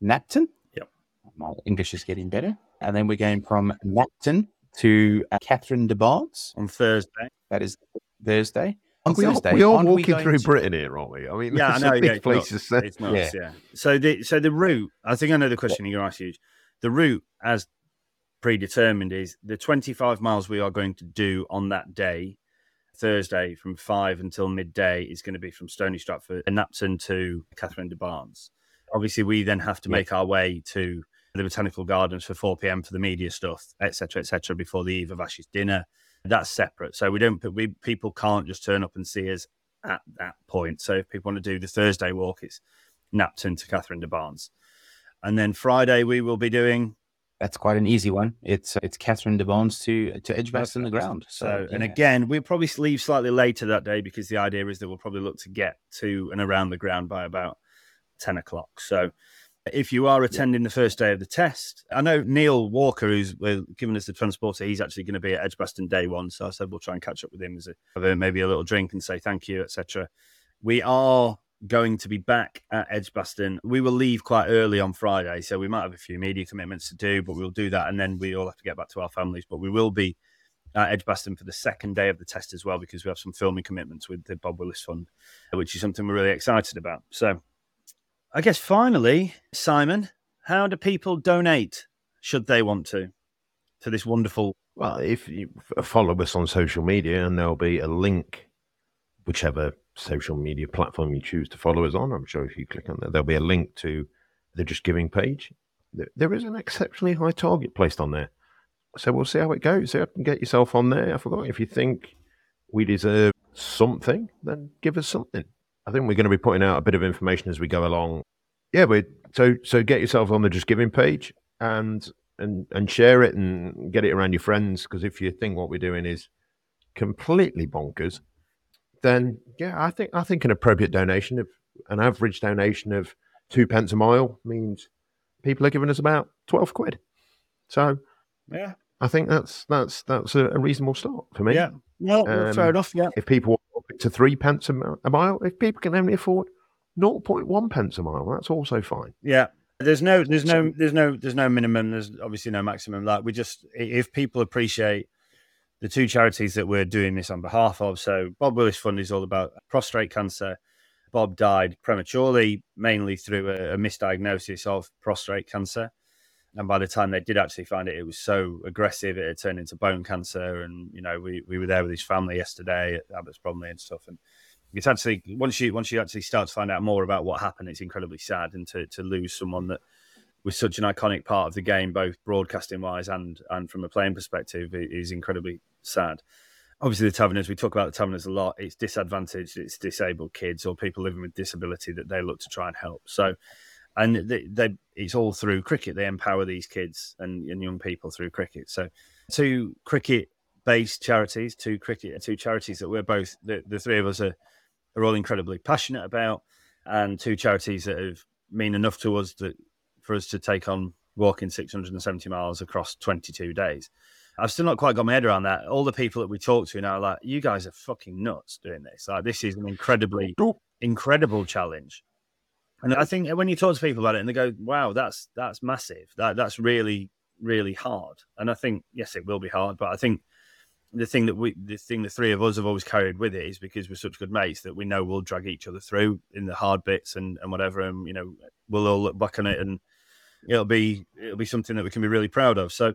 Napton. 0.00 0.46
Yep. 0.76 0.88
My 1.36 1.50
English 1.66 1.92
is 1.92 2.04
getting 2.04 2.28
better, 2.28 2.56
and 2.80 2.94
then 2.94 3.08
we're 3.08 3.16
going 3.16 3.42
from 3.42 3.72
Napton 3.84 4.46
to 4.78 5.24
uh, 5.32 5.38
Catherine 5.42 5.88
de 5.88 5.96
Barnes. 5.96 6.54
On 6.56 6.68
Thursday. 6.68 7.26
That 7.50 7.60
is 7.60 7.76
Thursday. 8.24 8.76
On 9.04 9.12
we, 9.14 9.24
are, 9.24 9.32
Thursday, 9.32 9.52
we 9.54 9.62
are 9.64 9.74
aren't 9.74 9.88
we 9.88 9.94
walking 9.96 10.12
going 10.12 10.22
through 10.22 10.38
to- 10.38 10.44
Britain 10.44 10.72
here, 10.74 10.96
aren't 10.96 11.10
we? 11.10 11.28
I 11.28 11.34
mean, 11.36 11.56
Yeah, 11.56 11.70
I 11.70 11.78
know. 11.78 11.90
a 11.90 11.94
Yeah, 11.96 12.00
big 12.00 12.10
it's 12.12 12.22
place 12.22 12.52
nuts. 12.52 12.68
to. 12.68 12.76
It's 12.76 13.00
nuts, 13.00 13.34
yeah. 13.34 13.50
So 13.74 13.98
the 13.98 14.22
so 14.22 14.38
the 14.38 14.52
route, 14.52 14.90
I 15.04 15.16
think 15.16 15.32
I 15.32 15.36
know 15.38 15.48
the 15.48 15.56
question 15.56 15.86
you're 15.86 16.02
asking. 16.04 16.28
you. 16.28 16.34
The 16.82 16.92
route, 16.92 17.24
as 17.44 17.66
predetermined 18.44 19.10
is 19.10 19.38
the 19.42 19.56
25 19.56 20.20
miles 20.20 20.50
we 20.50 20.60
are 20.60 20.70
going 20.70 20.92
to 20.92 21.02
do 21.02 21.46
on 21.48 21.70
that 21.70 21.94
day, 21.94 22.36
Thursday 22.94 23.54
from 23.54 23.74
five 23.74 24.20
until 24.20 24.48
midday, 24.48 25.02
is 25.04 25.22
going 25.22 25.32
to 25.32 25.38
be 25.38 25.50
from 25.50 25.66
Stony 25.66 25.96
Stratford 25.96 26.42
and 26.46 26.54
Napton 26.54 27.02
to 27.06 27.46
Catherine 27.56 27.88
de 27.88 27.96
Barnes. 27.96 28.50
Obviously, 28.92 29.22
we 29.22 29.44
then 29.44 29.60
have 29.60 29.80
to 29.80 29.88
Yeah. 29.88 29.96
make 29.96 30.12
our 30.12 30.26
way 30.26 30.60
to 30.66 31.02
the 31.34 31.42
Botanical 31.42 31.86
Gardens 31.86 32.22
for 32.24 32.34
4 32.34 32.58
p.m. 32.58 32.82
for 32.82 32.92
the 32.92 32.98
media 32.98 33.30
stuff, 33.30 33.64
etc., 33.80 34.20
etc., 34.20 34.54
before 34.54 34.84
the 34.84 34.92
eve 34.92 35.10
of 35.10 35.20
Ashes 35.20 35.46
dinner. 35.46 35.86
That's 36.22 36.50
separate. 36.50 36.94
So 36.94 37.10
we 37.10 37.20
don't 37.20 37.38
put, 37.40 37.54
we 37.54 37.68
people 37.68 38.12
can't 38.12 38.46
just 38.46 38.62
turn 38.62 38.84
up 38.84 38.94
and 38.94 39.06
see 39.06 39.32
us 39.32 39.46
at 39.82 40.02
that 40.18 40.34
point. 40.48 40.82
So 40.82 40.96
if 40.96 41.08
people 41.08 41.32
want 41.32 41.42
to 41.42 41.50
do 41.50 41.58
the 41.58 41.66
Thursday 41.66 42.12
walk, 42.12 42.40
it's 42.42 42.60
Napton 43.10 43.56
to 43.56 43.66
Catherine 43.66 44.00
de 44.00 44.06
Barnes. 44.06 44.50
And 45.22 45.38
then 45.38 45.54
Friday, 45.54 46.04
we 46.04 46.20
will 46.20 46.36
be 46.36 46.50
doing 46.50 46.96
That's 47.44 47.58
quite 47.58 47.76
an 47.76 47.86
easy 47.86 48.10
one. 48.10 48.36
It's 48.42 48.78
it's 48.82 48.96
Catherine 48.96 49.36
de 49.36 49.44
Barnes 49.44 49.78
to 49.80 50.18
to 50.20 50.38
Edgbaston 50.38 50.82
the 50.82 50.90
ground. 50.90 51.26
So, 51.28 51.68
and 51.70 51.82
yeah. 51.82 51.90
again, 51.90 52.26
we'll 52.26 52.40
probably 52.40 52.70
leave 52.78 53.02
slightly 53.02 53.28
later 53.28 53.66
that 53.66 53.84
day 53.84 54.00
because 54.00 54.28
the 54.28 54.38
idea 54.38 54.66
is 54.66 54.78
that 54.78 54.88
we'll 54.88 54.96
probably 54.96 55.20
look 55.20 55.36
to 55.40 55.50
get 55.50 55.76
to 55.98 56.30
and 56.32 56.40
around 56.40 56.70
the 56.70 56.78
ground 56.78 57.10
by 57.10 57.22
about 57.26 57.58
10 58.20 58.38
o'clock. 58.38 58.80
So, 58.80 59.10
if 59.74 59.92
you 59.92 60.06
are 60.06 60.24
attending 60.24 60.62
the 60.62 60.70
first 60.70 60.98
day 60.98 61.12
of 61.12 61.18
the 61.18 61.26
test, 61.26 61.84
I 61.92 62.00
know 62.00 62.22
Neil 62.22 62.70
Walker, 62.70 63.08
who's 63.08 63.34
uh, 63.44 63.60
giving 63.76 63.94
us 63.94 64.06
the 64.06 64.14
transporter, 64.14 64.64
he's 64.64 64.80
actually 64.80 65.04
going 65.04 65.12
to 65.12 65.20
be 65.20 65.34
at 65.34 65.44
Edgbaston 65.44 65.86
day 65.86 66.06
one. 66.06 66.30
So 66.30 66.46
I 66.46 66.50
said 66.50 66.70
we'll 66.70 66.80
try 66.80 66.94
and 66.94 67.02
catch 67.02 67.24
up 67.24 67.30
with 67.30 67.42
him 67.42 67.58
as 67.58 67.68
a 67.68 68.16
maybe 68.16 68.40
a 68.40 68.48
little 68.48 68.64
drink 68.64 68.94
and 68.94 69.04
say 69.04 69.18
thank 69.18 69.48
you, 69.48 69.60
etc. 69.60 70.08
We 70.62 70.80
are 70.80 71.36
going 71.66 71.98
to 71.98 72.08
be 72.08 72.18
back 72.18 72.62
at 72.70 72.86
Edgbaston. 72.90 73.60
We 73.62 73.80
will 73.80 73.92
leave 73.92 74.24
quite 74.24 74.48
early 74.48 74.80
on 74.80 74.92
Friday, 74.92 75.40
so 75.40 75.58
we 75.58 75.68
might 75.68 75.82
have 75.82 75.94
a 75.94 75.98
few 75.98 76.18
media 76.18 76.46
commitments 76.46 76.88
to 76.90 76.96
do, 76.96 77.22
but 77.22 77.36
we'll 77.36 77.50
do 77.50 77.70
that, 77.70 77.88
and 77.88 77.98
then 77.98 78.18
we 78.18 78.34
all 78.34 78.46
have 78.46 78.56
to 78.56 78.64
get 78.64 78.76
back 78.76 78.88
to 78.90 79.00
our 79.00 79.08
families. 79.08 79.44
But 79.48 79.58
we 79.58 79.70
will 79.70 79.90
be 79.90 80.16
at 80.74 80.92
Edgbaston 80.92 81.36
for 81.36 81.44
the 81.44 81.52
second 81.52 81.94
day 81.94 82.08
of 82.08 82.18
the 82.18 82.24
test 82.24 82.52
as 82.52 82.64
well 82.64 82.78
because 82.78 83.04
we 83.04 83.08
have 83.08 83.18
some 83.18 83.32
filming 83.32 83.64
commitments 83.64 84.08
with 84.08 84.24
the 84.24 84.36
Bob 84.36 84.58
Willis 84.58 84.82
Fund, 84.82 85.08
which 85.52 85.74
is 85.74 85.80
something 85.80 86.06
we're 86.06 86.14
really 86.14 86.30
excited 86.30 86.76
about. 86.76 87.02
So, 87.10 87.42
I 88.32 88.40
guess 88.40 88.58
finally, 88.58 89.34
Simon, 89.52 90.10
how 90.44 90.66
do 90.66 90.76
people 90.76 91.16
donate 91.16 91.86
should 92.20 92.46
they 92.46 92.62
want 92.62 92.86
to 92.86 93.10
to 93.82 93.90
this 93.90 94.04
wonderful? 94.04 94.56
Well, 94.76 94.96
if 94.96 95.28
you 95.28 95.50
uh, 95.76 95.82
follow 95.82 96.16
us 96.20 96.34
on 96.34 96.46
social 96.46 96.82
media, 96.82 97.24
and 97.24 97.38
there'll 97.38 97.54
be 97.54 97.78
a 97.78 97.86
link, 97.86 98.48
whichever 99.24 99.74
social 99.96 100.36
media 100.36 100.66
platform 100.68 101.14
you 101.14 101.20
choose 101.20 101.48
to 101.50 101.58
follow 101.58 101.84
us 101.84 101.94
on. 101.94 102.12
I'm 102.12 102.26
sure 102.26 102.44
if 102.44 102.56
you 102.56 102.66
click 102.66 102.88
on 102.88 102.98
there, 103.00 103.10
there'll 103.10 103.26
be 103.26 103.34
a 103.34 103.40
link 103.40 103.74
to 103.76 104.06
the 104.54 104.64
Just 104.64 104.84
Giving 104.84 105.08
page. 105.08 105.52
There, 106.16 106.34
is 106.34 106.44
an 106.44 106.56
exceptionally 106.56 107.14
high 107.14 107.30
target 107.30 107.74
placed 107.74 108.00
on 108.00 108.10
there. 108.10 108.30
So 108.98 109.12
we'll 109.12 109.24
see 109.24 109.38
how 109.38 109.52
it 109.52 109.62
goes. 109.62 109.92
So 109.92 110.00
you 110.00 110.06
can 110.06 110.24
get 110.24 110.40
yourself 110.40 110.74
on 110.74 110.90
there. 110.90 111.14
I 111.14 111.18
forgot 111.18 111.46
if 111.46 111.60
you 111.60 111.66
think 111.66 112.16
we 112.72 112.84
deserve 112.84 113.32
something, 113.52 114.28
then 114.42 114.70
give 114.82 114.98
us 114.98 115.06
something. 115.06 115.44
I 115.86 115.92
think 115.92 116.08
we're 116.08 116.14
going 116.14 116.24
to 116.24 116.30
be 116.30 116.38
putting 116.38 116.62
out 116.62 116.78
a 116.78 116.82
bit 116.82 116.94
of 116.94 117.02
information 117.02 117.48
as 117.48 117.60
we 117.60 117.68
go 117.68 117.86
along. 117.86 118.22
Yeah, 118.72 118.86
we 118.86 119.04
so 119.32 119.54
so 119.62 119.82
get 119.82 120.00
yourself 120.00 120.30
on 120.30 120.42
the 120.42 120.50
Just 120.50 120.66
Giving 120.66 120.90
page 120.90 121.32
and 121.60 122.08
and 122.38 122.66
and 122.72 122.90
share 122.90 123.22
it 123.22 123.34
and 123.34 123.92
get 123.92 124.04
it 124.04 124.12
around 124.12 124.32
your 124.32 124.40
friends 124.40 124.82
because 124.82 125.04
if 125.04 125.20
you 125.20 125.30
think 125.30 125.56
what 125.56 125.68
we're 125.68 125.78
doing 125.78 126.06
is 126.06 126.28
completely 126.96 127.66
bonkers, 127.66 128.20
then 129.04 129.38
yeah, 129.58 129.74
I 129.76 129.90
think 129.90 130.10
I 130.12 130.24
think 130.24 130.44
an 130.44 130.50
appropriate 130.50 130.90
donation 130.90 131.38
of 131.38 131.46
an 131.88 132.00
average 132.00 132.40
donation 132.40 132.92
of 132.92 133.14
two 133.50 133.66
pence 133.68 133.92
a 133.92 133.96
mile 133.96 134.40
means 134.44 134.88
people 135.42 135.64
are 135.66 135.70
giving 135.70 135.90
us 135.90 135.98
about 136.00 136.28
twelve 136.48 136.74
quid. 136.74 136.98
So 137.68 137.98
Yeah, 138.50 138.72
I 139.00 139.08
think 139.08 139.28
that's 139.28 139.64
that's 139.66 140.02
that's 140.02 140.34
a, 140.34 140.48
reasonable 140.58 140.94
start 140.94 141.26
for 141.36 141.44
me. 141.44 141.54
yeah, 141.54 141.70
no, 142.00 142.24
fair 142.24 142.64
Um, 142.64 142.70
enough. 142.70 142.92
Yeah, 142.94 143.08
If 143.16 143.26
people 143.26 143.60
want 143.72 144.00
to 144.00 144.10
three 144.10 144.34
pence 144.36 144.68
a, 144.68 144.74
a 145.04 145.10
mile, 145.10 145.38
if 145.44 145.58
people 145.58 145.80
can 145.80 145.94
only 145.94 146.14
afford 146.14 146.48
0.1 146.98 147.70
pence 147.70 147.98
a 147.98 148.02
mile, 148.02 148.28
that's 148.30 148.50
also 148.50 148.80
fine. 148.82 149.14
Yeah. 149.22 149.48
There's 149.80 150.02
no, 150.02 150.22
there's 150.22 150.44
no, 150.44 150.72
there's 150.76 150.92
no, 150.92 151.16
there's 151.16 151.34
no 151.34 151.48
minimum. 151.48 151.90
There's 151.90 152.12
obviously 152.22 152.52
no 152.52 152.62
maximum. 152.62 153.04
Like 153.04 153.24
we 153.24 153.32
just, 153.32 153.66
if 153.74 154.12
people 154.12 154.40
appreciate 154.40 155.08
the 155.84 155.88
two 155.90 156.08
charities 156.08 156.54
that 156.54 156.66
we're 156.66 156.86
doing 156.86 157.14
this 157.14 157.28
on 157.28 157.42
behalf 157.42 157.82
of. 157.82 158.00
So 158.00 158.30
Bob 158.38 158.56
Willis 158.56 158.78
Fund 158.78 158.98
is 158.98 159.12
all 159.12 159.22
about 159.22 159.52
prostate 159.68 160.10
cancer. 160.10 160.56
Bob 161.12 161.36
died 161.36 161.76
prematurely, 161.82 162.62
mainly 162.74 163.16
through 163.16 163.50
a, 163.50 163.74
a 163.74 163.76
misdiagnosis 163.76 164.66
of 164.66 164.88
prostate 165.02 165.46
cancer. 165.46 165.90
And 166.56 166.66
by 166.66 166.78
the 166.78 166.88
time 166.88 167.10
they 167.10 167.20
did 167.20 167.36
actually 167.36 167.66
find 167.66 167.86
it, 167.86 167.98
it 167.98 168.02
was 168.06 168.16
so 168.16 168.60
aggressive 168.64 169.18
it 169.18 169.28
had 169.28 169.38
turned 169.38 169.58
into 169.58 169.76
bone 169.76 170.02
cancer. 170.04 170.62
And 170.62 170.88
you 170.94 171.02
know, 171.02 171.20
we, 171.20 171.42
we 171.46 171.58
were 171.58 171.66
there 171.66 171.82
with 171.82 171.90
his 171.90 172.00
family 172.02 172.38
yesterday 172.38 172.94
at 172.94 173.02
Abbots 173.14 173.36
Bromley 173.36 173.68
and 173.68 173.78
stuff. 173.78 174.04
And 174.08 174.16
it's 174.72 174.86
actually 174.86 175.22
once 175.36 175.60
you 175.60 175.74
once 175.74 175.92
you 175.92 176.00
actually 176.00 176.22
start 176.22 176.48
to 176.48 176.54
find 176.54 176.70
out 176.70 176.82
more 176.82 177.04
about 177.04 177.26
what 177.26 177.42
happened, 177.42 177.68
it's 177.68 177.82
incredibly 177.82 178.16
sad. 178.16 178.54
And 178.54 178.66
to 178.68 178.86
to 178.86 179.02
lose 179.02 179.34
someone 179.34 179.66
that 179.66 179.80
was 180.44 180.56
such 180.56 180.78
an 180.78 180.84
iconic 180.84 181.26
part 181.26 181.48
of 181.48 181.54
the 181.54 181.60
game, 181.60 181.92
both 181.92 182.16
broadcasting 182.24 182.80
wise 182.80 183.08
and 183.08 183.38
and 183.50 183.70
from 183.70 183.84
a 183.84 183.88
playing 183.90 184.14
perspective, 184.14 184.70
is 184.72 185.12
incredibly 185.12 185.60
sad. 185.90 186.22
Obviously, 186.80 187.08
the 187.08 187.16
Taverners, 187.16 187.48
we 187.48 187.54
talk 187.54 187.74
about 187.74 187.92
the 187.92 187.96
Taverners 187.96 188.26
a 188.26 188.30
lot. 188.30 188.56
It's 188.58 188.74
disadvantaged, 188.74 189.56
it's 189.56 189.78
disabled 189.78 190.34
kids 190.34 190.66
or 190.66 190.76
people 190.76 191.02
living 191.02 191.20
with 191.20 191.34
disability 191.34 191.92
that 191.92 192.08
they 192.08 192.20
look 192.20 192.40
to 192.40 192.48
try 192.48 192.68
and 192.68 192.76
help. 192.76 193.02
So, 193.06 193.34
and 193.96 194.16
they, 194.28 194.46
they 194.50 194.76
it's 194.96 195.14
all 195.14 195.32
through 195.32 195.62
cricket. 195.62 195.96
They 195.96 196.06
empower 196.06 196.44
these 196.44 196.66
kids 196.66 197.14
and, 197.18 197.48
and 197.48 197.62
young 197.62 197.78
people 197.78 198.10
through 198.10 198.30
cricket. 198.30 198.68
So, 198.68 198.88
two 199.30 199.76
cricket 199.84 200.28
based 200.64 201.02
charities, 201.02 201.54
two 201.54 201.78
cricket, 201.78 202.22
two 202.22 202.36
charities 202.36 202.80
that 202.80 202.88
we're 202.88 203.02
both 203.02 203.36
the, 203.42 203.62
the 203.66 203.78
three 203.78 203.98
of 203.98 204.06
us 204.06 204.20
are 204.20 204.36
are 204.96 205.04
all 205.04 205.14
incredibly 205.14 205.58
passionate 205.58 206.04
about, 206.04 206.42
and 206.84 207.18
two 207.18 207.36
charities 207.36 207.84
that 207.84 207.98
have 207.98 208.24
mean 208.50 208.74
enough 208.74 208.98
to 208.98 209.16
us 209.16 209.34
that 209.34 209.56
for 210.02 210.14
us 210.14 210.28
to 210.28 210.38
take 210.38 210.68
on 210.68 210.92
walking 211.16 211.50
670 211.50 212.28
miles 212.28 212.60
across 212.60 212.94
22 212.96 213.52
days. 213.52 213.90
I've 214.38 214.52
still 214.52 214.64
not 214.64 214.78
quite 214.78 214.96
got 214.96 215.06
my 215.06 215.12
head 215.12 215.24
around 215.24 215.44
that. 215.44 215.66
All 215.66 215.84
the 215.84 215.92
people 215.92 216.22
that 216.22 216.28
we 216.28 216.38
talk 216.38 216.68
to 216.68 216.80
now 216.80 216.94
are 216.94 217.00
like, 217.00 217.18
you 217.22 217.40
guys 217.40 217.66
are 217.66 217.72
fucking 217.72 218.20
nuts 218.20 218.58
doing 218.62 218.82
this. 218.82 219.06
Like, 219.08 219.24
this 219.24 219.44
is 219.44 219.56
an 219.56 219.68
incredibly, 219.68 220.34
incredible 220.80 221.44
challenge. 221.44 222.02
And 222.82 222.94
I 222.94 223.04
think 223.04 223.28
when 223.30 223.48
you 223.48 223.56
talk 223.56 223.74
to 223.74 223.80
people 223.80 224.04
about 224.04 224.16
it 224.16 224.20
and 224.20 224.28
they 224.28 224.32
go, 224.32 224.52
wow, 224.58 224.92
that's 224.92 225.28
that's 225.36 225.62
massive. 225.62 226.12
That 226.16 226.36
that's 226.36 226.58
really, 226.58 227.08
really 227.40 227.72
hard. 227.72 228.18
And 228.36 228.50
I 228.50 228.54
think, 228.54 228.82
yes, 228.92 229.16
it 229.16 229.24
will 229.24 229.40
be 229.40 229.48
hard, 229.48 229.76
but 229.76 229.88
I 229.88 229.96
think 229.96 230.20
the 230.94 231.06
thing 231.06 231.26
that 231.26 231.34
we 231.34 231.54
the 231.62 231.76
thing 231.76 232.02
the 232.02 232.08
three 232.08 232.32
of 232.32 232.42
us 232.42 232.56
have 232.56 232.66
always 232.66 232.84
carried 232.84 233.18
with 233.18 233.34
it 233.34 233.46
is 233.46 233.58
because 233.58 233.88
we're 233.88 233.96
such 233.96 234.18
good 234.18 234.30
mates 234.30 234.62
that 234.62 234.76
we 234.76 234.84
know 234.84 235.02
we'll 235.02 235.20
drag 235.20 235.46
each 235.46 235.66
other 235.66 235.80
through 235.80 236.20
in 236.32 236.46
the 236.46 236.54
hard 236.54 236.84
bits 236.84 237.16
and, 237.16 237.38
and 237.42 237.50
whatever 237.50 237.80
and 237.80 238.06
you 238.06 238.12
know 238.12 238.34
we'll 238.68 238.86
all 238.86 239.02
look 239.02 239.18
back 239.18 239.38
on 239.38 239.46
it 239.46 239.58
and 239.58 239.80
it'll 240.48 240.64
be 240.64 241.04
it'll 241.20 241.36
be 241.36 241.44
something 241.44 241.74
that 241.76 241.84
we 241.84 241.90
can 241.90 242.02
be 242.02 242.08
really 242.08 242.28
proud 242.28 242.58
of 242.58 242.72
so 242.72 242.94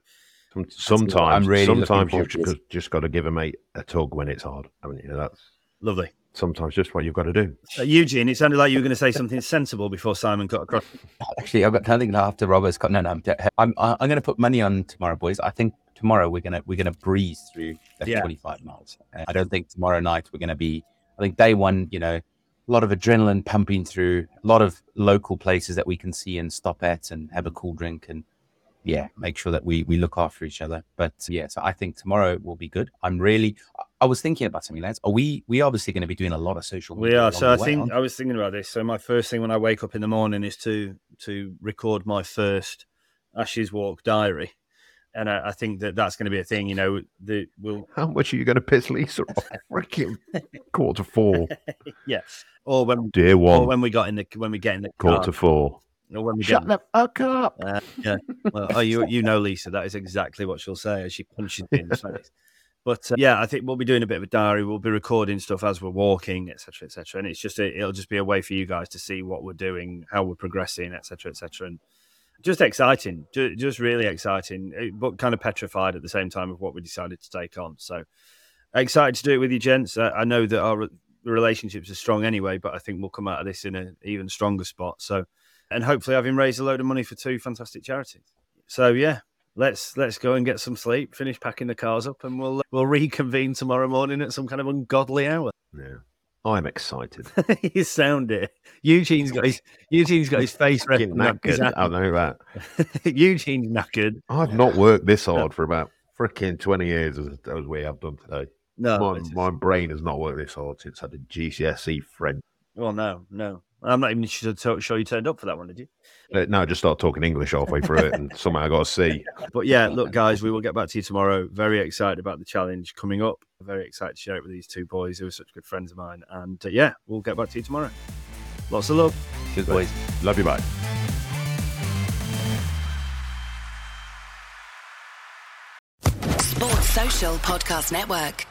Some- 0.54 0.66
Sometimes, 0.70 1.46
I'm 1.46 1.50
really 1.50 1.66
sometimes 1.66 2.14
you've 2.14 2.28
just, 2.28 2.58
just 2.70 2.90
got 2.90 3.02
to 3.02 3.10
give 3.10 3.26
a 3.26 3.32
mate 3.32 3.58
a 3.76 3.84
tug 3.84 4.14
when 4.16 4.28
it's 4.30 4.44
hard. 4.44 4.68
I 4.84 4.88
mean, 4.88 5.00
you 5.04 5.10
know, 5.10 5.18
that's 5.18 5.40
lovely 5.82 6.12
sometimes 6.34 6.76
just 6.76 6.94
what 6.94 7.04
you've 7.04 7.14
got 7.16 7.24
to 7.24 7.34
do. 7.34 7.56
uh, 7.80 7.82
eugene 7.82 8.30
it 8.30 8.38
sounded 8.38 8.56
like 8.56 8.72
you 8.72 8.78
were 8.78 8.84
going 8.84 8.92
to 8.92 8.96
say 8.96 9.12
something 9.12 9.42
sensible 9.42 9.90
before 9.90 10.16
simon 10.16 10.46
got 10.46 10.62
across 10.62 10.86
Actually, 11.40 11.66
I've 11.66 11.74
got 11.74 11.88
nothing 11.88 12.14
after 12.14 12.46
Robert's. 12.46 12.78
got- 12.78 12.92
No, 12.92 13.02
no, 13.02 13.10
I'm 13.10 13.24
I'm, 13.58 13.74
I'm 13.78 13.98
going 14.08 14.16
to 14.16 14.22
put 14.22 14.38
money 14.38 14.62
on 14.62 14.84
tomorrow, 14.84 15.16
boys. 15.16 15.40
I 15.40 15.50
think 15.50 15.74
tomorrow 15.96 16.30
we're 16.30 16.42
gonna 16.42 16.62
we're 16.66 16.78
gonna 16.78 16.92
breeze 16.94 17.42
through 17.54 17.76
that 17.98 18.08
Yeah. 18.08 18.22
25 18.22 18.64
miles. 18.64 18.98
Uh, 19.14 19.26
I 19.28 19.34
don't 19.34 19.50
think 19.50 19.70
tomorrow 19.70 20.00
night 20.00 20.30
we're 20.32 20.40
going 20.40 20.50
to 20.50 20.56
be. 20.56 20.84
I 21.18 21.22
think 21.24 21.36
day 21.36 21.56
one, 21.56 21.88
you 21.92 22.00
know, 22.00 22.16
a 22.16 22.72
lot 22.72 22.84
of 22.84 22.92
adrenaline 22.92 23.44
pumping 23.44 23.84
through, 23.84 24.28
a 24.44 24.48
lot 24.48 24.62
of 24.62 24.82
local 24.96 25.36
places 25.36 25.76
that 25.78 25.88
we 25.88 25.98
can 25.98 26.14
see 26.14 26.38
and 26.38 26.54
stop 26.54 26.84
at 26.84 27.12
and 27.12 27.30
have 27.32 27.48
a 27.48 27.52
cool 27.52 27.74
drink 27.74 28.06
and 28.08 28.24
yeah, 28.84 29.08
make 29.18 29.38
sure 29.38 29.52
that 29.52 29.66
we 29.66 29.84
we 29.84 29.98
look 29.98 30.18
after 30.18 30.46
each 30.46 30.62
other. 30.62 30.84
But 30.96 31.14
uh, 31.22 31.30
yeah, 31.30 31.48
so 31.48 31.62
I 31.64 31.74
think 31.74 31.98
tomorrow 31.98 32.38
will 32.42 32.56
be 32.56 32.70
good. 32.70 32.90
I'm 33.04 33.20
really. 33.20 33.56
I- 34.02 34.06
was 34.06 34.22
thinking 34.22 34.48
about 34.48 34.64
something, 34.64 34.82
lads. 34.82 35.00
Are 35.04 35.12
we 35.12 35.44
we 35.48 35.62
obviously 35.62 35.94
going 35.94 36.02
to 36.02 36.08
be 36.08 36.16
doing 36.16 36.32
a 36.32 36.38
lot 36.38 36.58
of 36.58 36.66
social 36.66 36.96
we 36.96 37.16
are 37.16 37.32
so 37.32 37.50
i 37.50 37.58
way, 37.58 37.66
think 37.66 37.92
i 37.92 38.00
was 38.00 38.16
thinking 38.16 38.36
about 38.36 38.54
this 38.54 38.70
so 38.70 38.84
my 38.84 38.98
first 38.98 39.30
thing 39.30 39.42
when 39.42 39.52
i 39.52 39.58
wake 39.58 39.84
up 39.84 39.94
in 39.94 40.02
the 40.02 40.08
morning 40.08 40.44
is 40.44 40.56
to 40.56 40.96
to 41.18 41.56
record 41.62 42.06
my 42.06 42.24
first 42.24 42.86
ashes 43.36 43.72
walk 43.74 44.02
diary 44.04 44.54
and 45.14 45.30
I, 45.30 45.50
I 45.50 45.52
think 45.52 45.80
that 45.82 45.96
that's 45.96 46.16
going 46.16 46.26
to 46.26 46.32
be 46.32 46.40
a 46.40 46.44
thing 46.44 46.70
you 46.70 46.76
know 46.76 47.02
the 47.20 47.48
we'll 47.60 47.88
How 47.96 48.08
much 48.08 48.34
are 48.34 48.38
you 48.38 48.46
going 48.46 48.56
to 48.56 48.62
piss 48.62 48.90
Lisa 48.90 49.24
off? 49.24 49.48
Freaking 49.72 50.18
quarter 50.72 51.04
four. 51.04 51.48
yeah 52.08 52.22
or 52.66 52.86
when 52.86 53.10
Dear 53.10 53.34
or 53.34 53.38
one, 53.38 53.66
when 53.66 53.82
we 53.82 53.90
got 53.90 54.10
in 54.10 54.16
the 54.16 54.28
when 54.36 54.52
we 54.52 54.60
get 54.60 54.76
in 54.76 54.82
the 54.82 54.92
car 54.98 55.16
quarter 55.16 55.32
four. 55.32 55.80
Or 56.14 56.24
when 56.24 56.38
we 56.38 56.44
Shut 56.44 56.68
the 56.68 56.80
fuck 56.94 57.22
up. 57.22 57.58
Uh, 57.64 57.80
yeah. 58.04 58.18
Well, 58.52 58.68
oh, 58.76 58.80
you 58.80 59.06
you 59.08 59.22
know 59.22 59.40
Lisa. 59.40 59.70
That 59.70 59.86
is 59.86 59.96
exactly 59.96 60.46
what 60.46 60.60
she'll 60.60 60.76
say 60.76 61.04
as 61.04 61.14
she 61.14 61.24
punches 61.24 61.66
me 61.72 61.82
in 61.82 61.90
the 61.90 61.98
face. 61.98 62.32
But 62.86 63.12
uh, 63.12 63.16
yeah, 63.18 63.40
I 63.40 63.46
think 63.46 63.68
we'll 63.68 63.76
be 63.76 63.86
doing 63.86 64.04
a 64.04 64.08
bit 64.08 64.18
of 64.18 64.24
a 64.24 64.28
diary. 64.28 64.64
We'll 64.64 64.80
be 64.80 64.90
recording 64.90 65.40
stuff 65.40 65.64
as 65.64 65.82
we're 65.82 65.90
walking, 65.90 66.50
etc., 66.50 66.86
etc. 66.86 67.20
And 67.20 67.28
it's 67.28 67.40
just 67.40 67.60
a, 67.60 67.78
it'll 67.78 67.92
just 67.92 68.10
be 68.10 68.18
a 68.18 68.24
way 68.24 68.42
for 68.42 68.54
you 68.54 68.66
guys 68.66 68.90
to 68.90 69.00
see 69.00 69.22
what 69.22 69.44
we're 69.44 69.54
doing, 69.54 70.06
how 70.10 70.24
we're 70.24 70.36
progressing, 70.36 70.94
etc., 70.94 71.32
etc. 71.32 71.68
And 71.68 71.80
just 72.42 72.62
exciting, 72.62 73.26
just, 73.34 73.60
just 73.60 73.80
really 73.80 74.06
exciting, 74.06 74.72
eh, 74.78 74.90
but 74.94 75.18
kind 75.18 75.34
of 75.34 75.42
petrified 75.42 75.96
at 75.96 76.02
the 76.02 76.10
same 76.10 76.30
time 76.30 76.50
of 76.50 76.62
what 76.62 76.74
we 76.74 76.82
decided 76.82 77.22
to 77.22 77.30
take 77.30 77.58
on. 77.58 77.76
So 77.78 78.04
excited 78.74 79.16
to 79.16 79.24
do 79.24 79.34
it 79.34 79.38
with 79.38 79.52
you, 79.52 79.60
gents. 79.60 79.98
I 79.98 80.24
know 80.24 80.46
that 80.46 80.62
our 80.62 80.88
relationships 81.24 81.90
are 81.90 81.96
strong 81.96 82.24
anyway, 82.24 82.58
but 82.58 82.74
I 82.74 82.80
think 82.80 83.02
we'll 83.02 83.10
come 83.10 83.28
out 83.28 83.40
of 83.40 83.46
this 83.46 83.66
in 83.66 83.76
an 83.76 83.98
even 84.04 84.30
stronger 84.30 84.64
spot. 84.64 85.02
So, 85.02 85.26
and 85.72 85.84
hopefully 85.84 86.16
having 86.16 86.36
raised 86.36 86.60
a 86.60 86.64
load 86.64 86.80
of 86.80 86.86
money 86.86 87.04
for 87.04 87.16
two 87.16 87.40
fantastic 87.40 87.84
charities. 87.84 88.24
So 88.68 88.90
yeah, 88.90 89.20
let's 89.56 89.98
let's 89.98 90.18
go 90.18 90.34
and 90.34 90.46
get 90.46 90.60
some 90.60 90.76
sleep, 90.76 91.16
finish 91.16 91.40
packing 91.40 91.68
the 91.68 91.76
cars 91.76 92.08
up, 92.08 92.24
and 92.24 92.40
we'll 92.40 92.62
we'll 92.72 92.86
reconvene 92.86 93.54
tomorrow 93.54 93.88
morning 93.88 94.22
at 94.22 94.34
some 94.34 94.48
kind 94.48 94.62
of 94.62 94.68
ungodly 94.68 95.28
hour. 95.28 95.52
Yeah. 95.78 95.98
I'm 96.46 96.66
excited. 96.66 97.28
you 97.74 97.84
sound 97.84 98.32
it. 98.32 98.52
Eugene's 98.82 99.32
got 99.32 99.46
his 99.46 99.62
Eugene's 99.92 100.30
got 100.30 100.40
his 100.40 100.54
face 100.54 100.86
Fucking 100.86 101.14
knackered. 101.14 101.74
I 101.76 101.88
know 101.88 102.12
that. 102.14 102.38
Eugene's 103.04 103.68
knackered. 103.68 104.22
I've 104.30 104.54
not 104.54 104.76
worked 104.76 105.06
this 105.06 105.26
hard 105.26 105.54
for 105.54 105.64
about 105.64 105.92
freaking 106.18 106.58
20 106.58 106.86
years 106.86 107.18
as, 107.18 107.38
as 107.46 107.66
we 107.66 107.82
have 107.82 108.00
done 108.00 108.18
today. 108.18 108.50
No, 108.78 108.98
my, 108.98 109.20
my 109.34 109.50
brain 109.50 109.90
has 109.90 110.02
not 110.02 110.20
worked 110.20 110.38
this 110.38 110.54
hard 110.54 110.80
since 110.80 111.04
I 111.04 111.08
did 111.08 111.30
GCSE 111.30 112.02
French. 112.04 112.42
Well, 112.76 112.94
no, 112.94 113.26
no. 113.30 113.64
I'm 113.82 114.02
not 114.02 114.12
even 114.12 114.26
sure 114.26 114.98
you 114.98 115.06
turned 115.06 115.28
up 115.28 115.40
for 115.40 115.46
that 115.46 115.58
one, 115.58 115.68
did 115.68 115.80
you? 115.80 115.88
Uh, 116.34 116.46
no, 116.50 116.66
just 116.66 116.80
start 116.80 117.00
talking 117.00 117.24
English 117.24 117.52
halfway 117.52 117.80
through 117.80 118.00
it, 118.00 118.14
and 118.14 118.32
somehow 118.38 118.62
I 118.62 118.68
got 118.68 118.80
to 118.80 118.86
see. 118.86 119.24
But 119.54 119.68
yeah, 119.68 119.88
look, 119.88 120.12
guys, 120.12 120.44
we 120.44 120.52
will 120.52 120.60
get 120.60 120.76
back 120.76 120.90
to 120.90 120.98
you 120.98 121.02
tomorrow. 121.02 121.48
Very 121.50 121.80
excited 121.80 122.20
about 122.20 122.40
the 122.40 122.46
challenge 122.46 122.94
coming 122.96 123.22
up. 123.22 123.38
Very 123.62 123.86
excited 123.88 124.18
to 124.18 124.22
share 124.22 124.36
it 124.36 124.44
with 124.44 124.52
these 124.52 124.68
two 124.68 124.86
boys 124.86 125.18
who 125.18 125.28
are 125.28 125.32
such 125.32 125.54
good 125.54 125.66
friends 125.66 125.92
of 125.92 125.98
mine. 125.98 126.24
And 126.30 126.64
uh, 126.66 126.70
yeah, 126.70 126.94
we'll 127.08 127.22
get 127.22 127.38
back 127.38 127.50
to 127.52 127.60
you 127.60 127.64
tomorrow. 127.64 127.90
Lots 128.70 128.90
of 128.90 128.98
love. 128.98 129.16
Cheers, 129.56 129.68
boys. 129.68 129.92
Love 130.24 130.38
you, 130.38 130.44
bye. 130.44 130.62
Sports 136.40 136.90
Social 136.90 137.36
Podcast 137.38 137.92
Network. 137.94 138.46